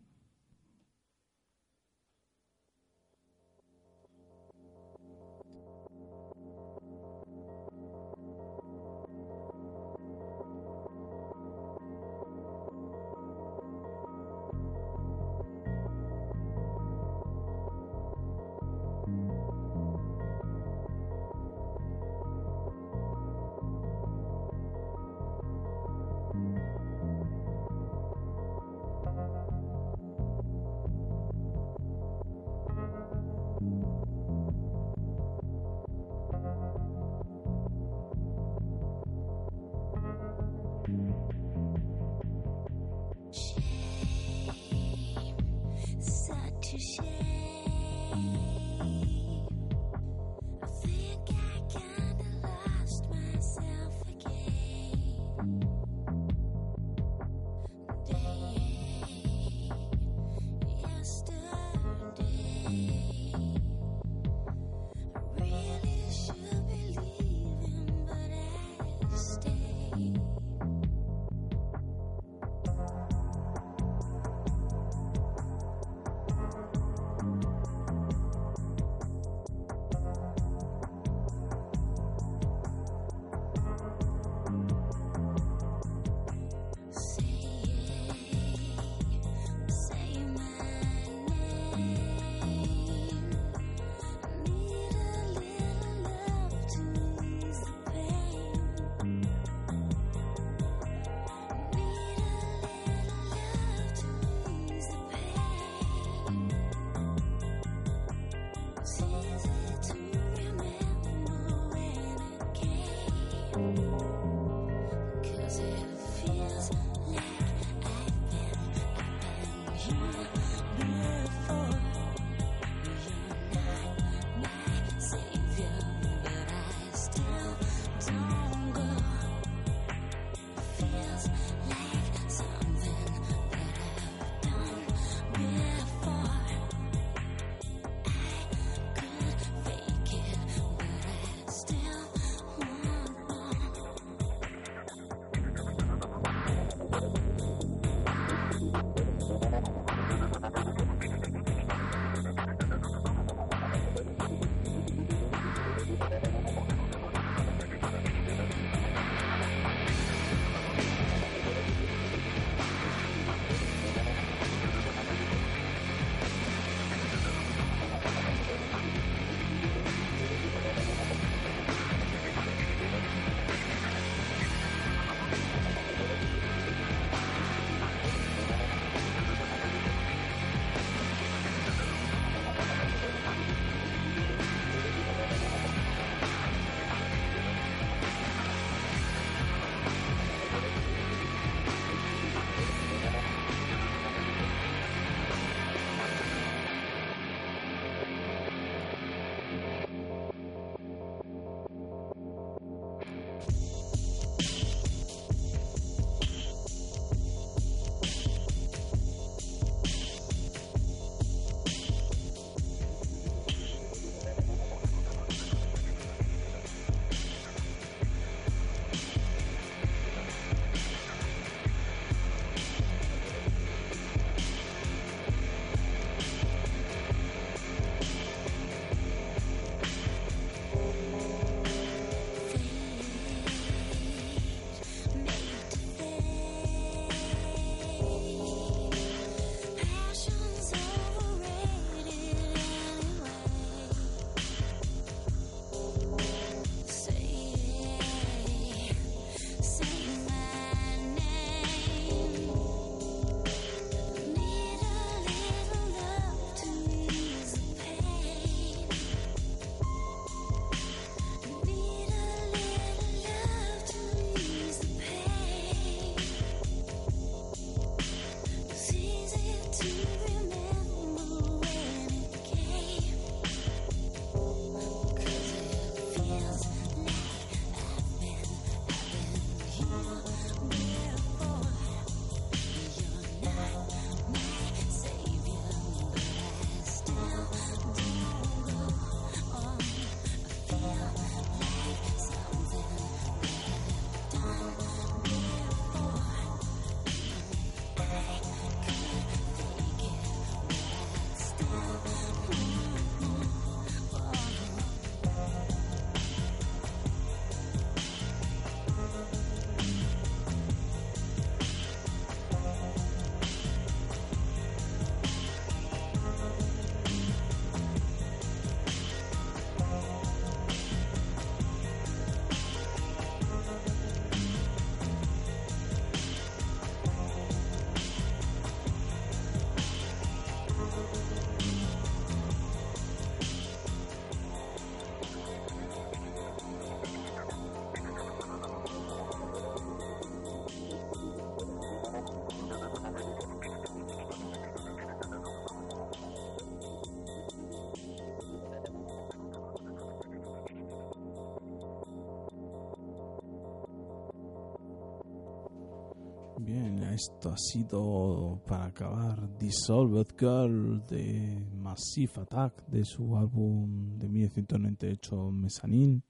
Esto 357.16 357.48
ha 357.48 357.56
sido 357.56 358.60
para 358.66 358.86
acabar 358.86 359.58
Dissolved 359.58 360.34
Girl 360.38 361.02
de 361.06 361.64
Massive 361.78 362.42
Attack 362.42 362.86
de 362.88 363.06
su 363.06 363.34
álbum 363.38 364.18
de 364.18 364.28
1998 364.28 365.50
Mezzanine. 365.50 366.20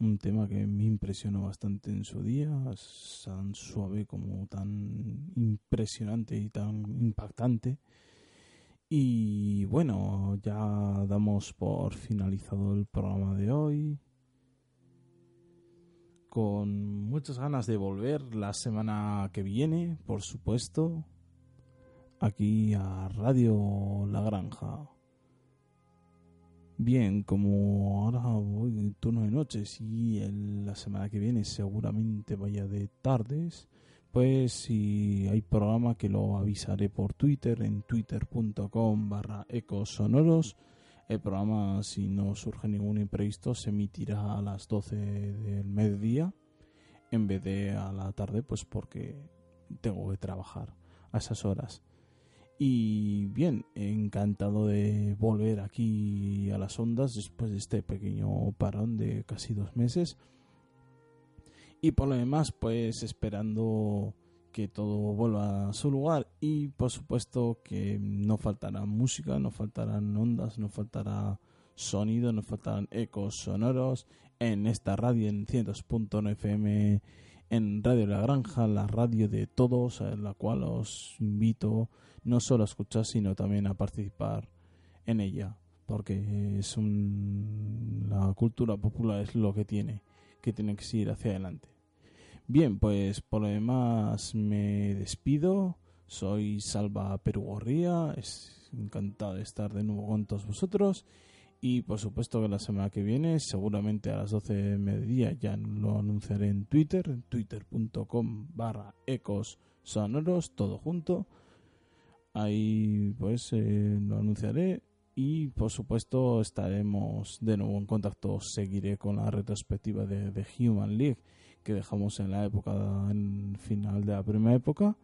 Un 0.00 0.18
tema 0.18 0.48
que 0.48 0.66
me 0.66 0.82
impresionó 0.82 1.42
bastante 1.42 1.92
en 1.92 2.04
su 2.04 2.24
día, 2.24 2.50
tan 3.24 3.54
suave 3.54 4.04
como 4.04 4.48
tan 4.48 5.30
impresionante 5.36 6.36
y 6.36 6.48
tan 6.48 6.82
impactante. 7.00 7.78
Y 8.88 9.64
bueno, 9.66 10.40
ya 10.42 11.04
damos 11.06 11.52
por 11.52 11.94
finalizado 11.94 12.74
el 12.74 12.86
programa 12.86 13.36
de 13.36 13.52
hoy 13.52 13.98
con 16.36 17.08
muchas 17.08 17.38
ganas 17.38 17.66
de 17.66 17.78
volver 17.78 18.34
la 18.34 18.52
semana 18.52 19.30
que 19.32 19.42
viene, 19.42 19.96
por 20.04 20.20
supuesto, 20.20 21.06
aquí 22.20 22.74
a 22.74 23.08
Radio 23.08 24.04
La 24.06 24.20
Granja. 24.20 24.86
Bien, 26.76 27.22
como 27.22 28.04
ahora 28.04 28.20
voy 28.34 28.78
en 28.78 28.92
turno 28.92 29.22
de 29.22 29.30
noches 29.30 29.80
y 29.80 30.20
la 30.62 30.74
semana 30.74 31.08
que 31.08 31.18
viene 31.18 31.42
seguramente 31.42 32.36
vaya 32.36 32.66
de 32.66 32.88
tardes, 33.00 33.66
pues 34.10 34.52
si 34.52 35.26
hay 35.28 35.40
programa 35.40 35.96
que 35.96 36.10
lo 36.10 36.36
avisaré 36.36 36.90
por 36.90 37.14
Twitter 37.14 37.62
en 37.62 37.80
twitter.com 37.80 39.08
barra 39.08 39.46
ecosonoros. 39.48 40.54
El 41.08 41.20
programa, 41.20 41.82
si 41.84 42.08
no 42.08 42.34
surge 42.34 42.66
ningún 42.66 42.98
imprevisto, 42.98 43.54
se 43.54 43.70
emitirá 43.70 44.36
a 44.36 44.42
las 44.42 44.66
12 44.66 44.96
del 44.96 45.68
mediodía 45.68 46.34
en 47.12 47.28
vez 47.28 47.42
de 47.44 47.70
a 47.70 47.92
la 47.92 48.12
tarde, 48.12 48.42
pues 48.42 48.64
porque 48.64 49.16
tengo 49.80 50.10
que 50.10 50.16
trabajar 50.16 50.74
a 51.12 51.18
esas 51.18 51.44
horas. 51.44 51.82
Y 52.58 53.26
bien, 53.26 53.66
encantado 53.74 54.66
de 54.66 55.14
volver 55.18 55.60
aquí 55.60 56.50
a 56.50 56.58
las 56.58 56.78
ondas 56.80 57.14
después 57.14 57.50
de 57.50 57.58
este 57.58 57.82
pequeño 57.82 58.52
parón 58.58 58.96
de 58.96 59.24
casi 59.24 59.54
dos 59.54 59.76
meses. 59.76 60.16
Y 61.80 61.92
por 61.92 62.08
lo 62.08 62.16
demás, 62.16 62.50
pues 62.50 63.02
esperando 63.02 64.14
que 64.56 64.68
todo 64.68 64.96
vuelva 65.12 65.68
a 65.68 65.72
su 65.74 65.90
lugar 65.90 66.28
y 66.40 66.68
por 66.68 66.90
supuesto 66.90 67.60
que 67.62 67.98
no 68.00 68.38
faltará 68.38 68.86
música, 68.86 69.38
no 69.38 69.50
faltarán 69.50 70.16
ondas, 70.16 70.58
no 70.58 70.70
faltará 70.70 71.38
sonido, 71.74 72.32
no 72.32 72.40
faltarán 72.40 72.88
ecos 72.90 73.36
sonoros 73.36 74.06
en 74.38 74.66
esta 74.66 74.96
radio 74.96 75.28
en 75.28 75.44
100.9 75.44 76.30
FM 76.30 77.02
en 77.50 77.84
Radio 77.84 78.06
La 78.06 78.22
Granja, 78.22 78.66
la 78.66 78.86
radio 78.86 79.28
de 79.28 79.46
todos, 79.46 80.00
en 80.00 80.24
la 80.24 80.32
cual 80.32 80.62
os 80.62 81.16
invito 81.20 81.90
no 82.24 82.40
solo 82.40 82.64
a 82.64 82.64
escuchar 82.64 83.04
sino 83.04 83.34
también 83.34 83.66
a 83.66 83.74
participar 83.74 84.48
en 85.04 85.20
ella, 85.20 85.58
porque 85.84 86.60
es 86.60 86.78
un, 86.78 88.06
la 88.08 88.32
cultura 88.32 88.78
popular 88.78 89.20
es 89.20 89.34
lo 89.34 89.52
que 89.52 89.66
tiene, 89.66 90.00
que 90.40 90.54
tiene 90.54 90.76
que 90.76 90.96
ir 90.96 91.10
hacia 91.10 91.32
adelante. 91.32 91.75
Bien, 92.48 92.78
pues 92.78 93.22
por 93.22 93.42
lo 93.42 93.48
demás 93.48 94.32
me 94.36 94.94
despido. 94.94 95.78
Soy 96.06 96.60
Salva 96.60 97.18
Perugorría. 97.18 98.14
Es 98.16 98.70
encantado 98.72 99.34
de 99.34 99.42
estar 99.42 99.74
de 99.74 99.82
nuevo 99.82 100.06
con 100.06 100.26
todos 100.26 100.46
vosotros. 100.46 101.04
Y 101.60 101.82
por 101.82 101.98
supuesto 101.98 102.40
que 102.40 102.48
la 102.48 102.60
semana 102.60 102.90
que 102.90 103.02
viene, 103.02 103.40
seguramente 103.40 104.10
a 104.10 104.18
las 104.18 104.30
12 104.30 104.54
de 104.54 104.78
mediodía, 104.78 105.32
ya 105.32 105.56
lo 105.56 105.98
anunciaré 105.98 106.48
en 106.48 106.66
Twitter, 106.66 107.18
twitter.com 107.28 108.46
barra 108.54 108.94
ecos 109.06 109.58
sonoros, 109.82 110.52
todo 110.54 110.78
junto. 110.78 111.26
Ahí 112.32 113.12
pues 113.18 113.52
eh, 113.54 113.98
lo 114.00 114.18
anunciaré 114.18 114.84
y 115.16 115.48
por 115.48 115.72
supuesto 115.72 116.40
estaremos 116.42 117.38
de 117.40 117.56
nuevo 117.56 117.76
en 117.76 117.86
contacto. 117.86 118.38
Seguiré 118.40 118.98
con 118.98 119.16
la 119.16 119.32
retrospectiva 119.32 120.06
de, 120.06 120.30
de 120.30 120.46
Human 120.60 120.96
League 120.96 121.18
que 121.66 121.74
dejamos 121.74 122.20
en 122.20 122.30
la 122.30 122.44
época, 122.44 122.70
en 123.10 123.56
final 123.58 124.04
de 124.04 124.12
la 124.12 124.22
primera 124.22 124.54
época. 124.54 124.96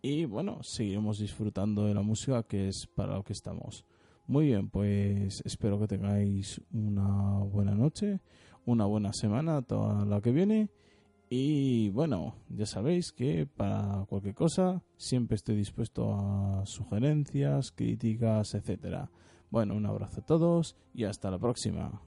Y 0.00 0.24
bueno, 0.24 0.62
seguiremos 0.62 1.18
disfrutando 1.18 1.84
de 1.84 1.94
la 1.94 2.02
música 2.02 2.44
que 2.44 2.68
es 2.68 2.86
para 2.86 3.16
lo 3.16 3.24
que 3.24 3.32
estamos. 3.32 3.84
Muy 4.28 4.46
bien, 4.46 4.70
pues 4.70 5.42
espero 5.44 5.80
que 5.80 5.88
tengáis 5.88 6.62
una 6.72 7.40
buena 7.40 7.74
noche, 7.74 8.20
una 8.66 8.84
buena 8.84 9.12
semana, 9.12 9.62
toda 9.62 10.04
la 10.04 10.20
que 10.20 10.30
viene. 10.30 10.70
Y 11.28 11.90
bueno, 11.90 12.36
ya 12.48 12.66
sabéis 12.66 13.10
que 13.10 13.48
para 13.48 14.04
cualquier 14.08 14.36
cosa 14.36 14.84
siempre 14.96 15.34
estoy 15.34 15.56
dispuesto 15.56 16.14
a 16.14 16.62
sugerencias, 16.66 17.72
críticas, 17.72 18.54
etcétera. 18.54 19.10
Bueno, 19.50 19.74
un 19.74 19.86
abrazo 19.86 20.20
a 20.20 20.24
todos 20.24 20.76
y 20.94 21.02
hasta 21.02 21.32
la 21.32 21.38
próxima. 21.40 22.00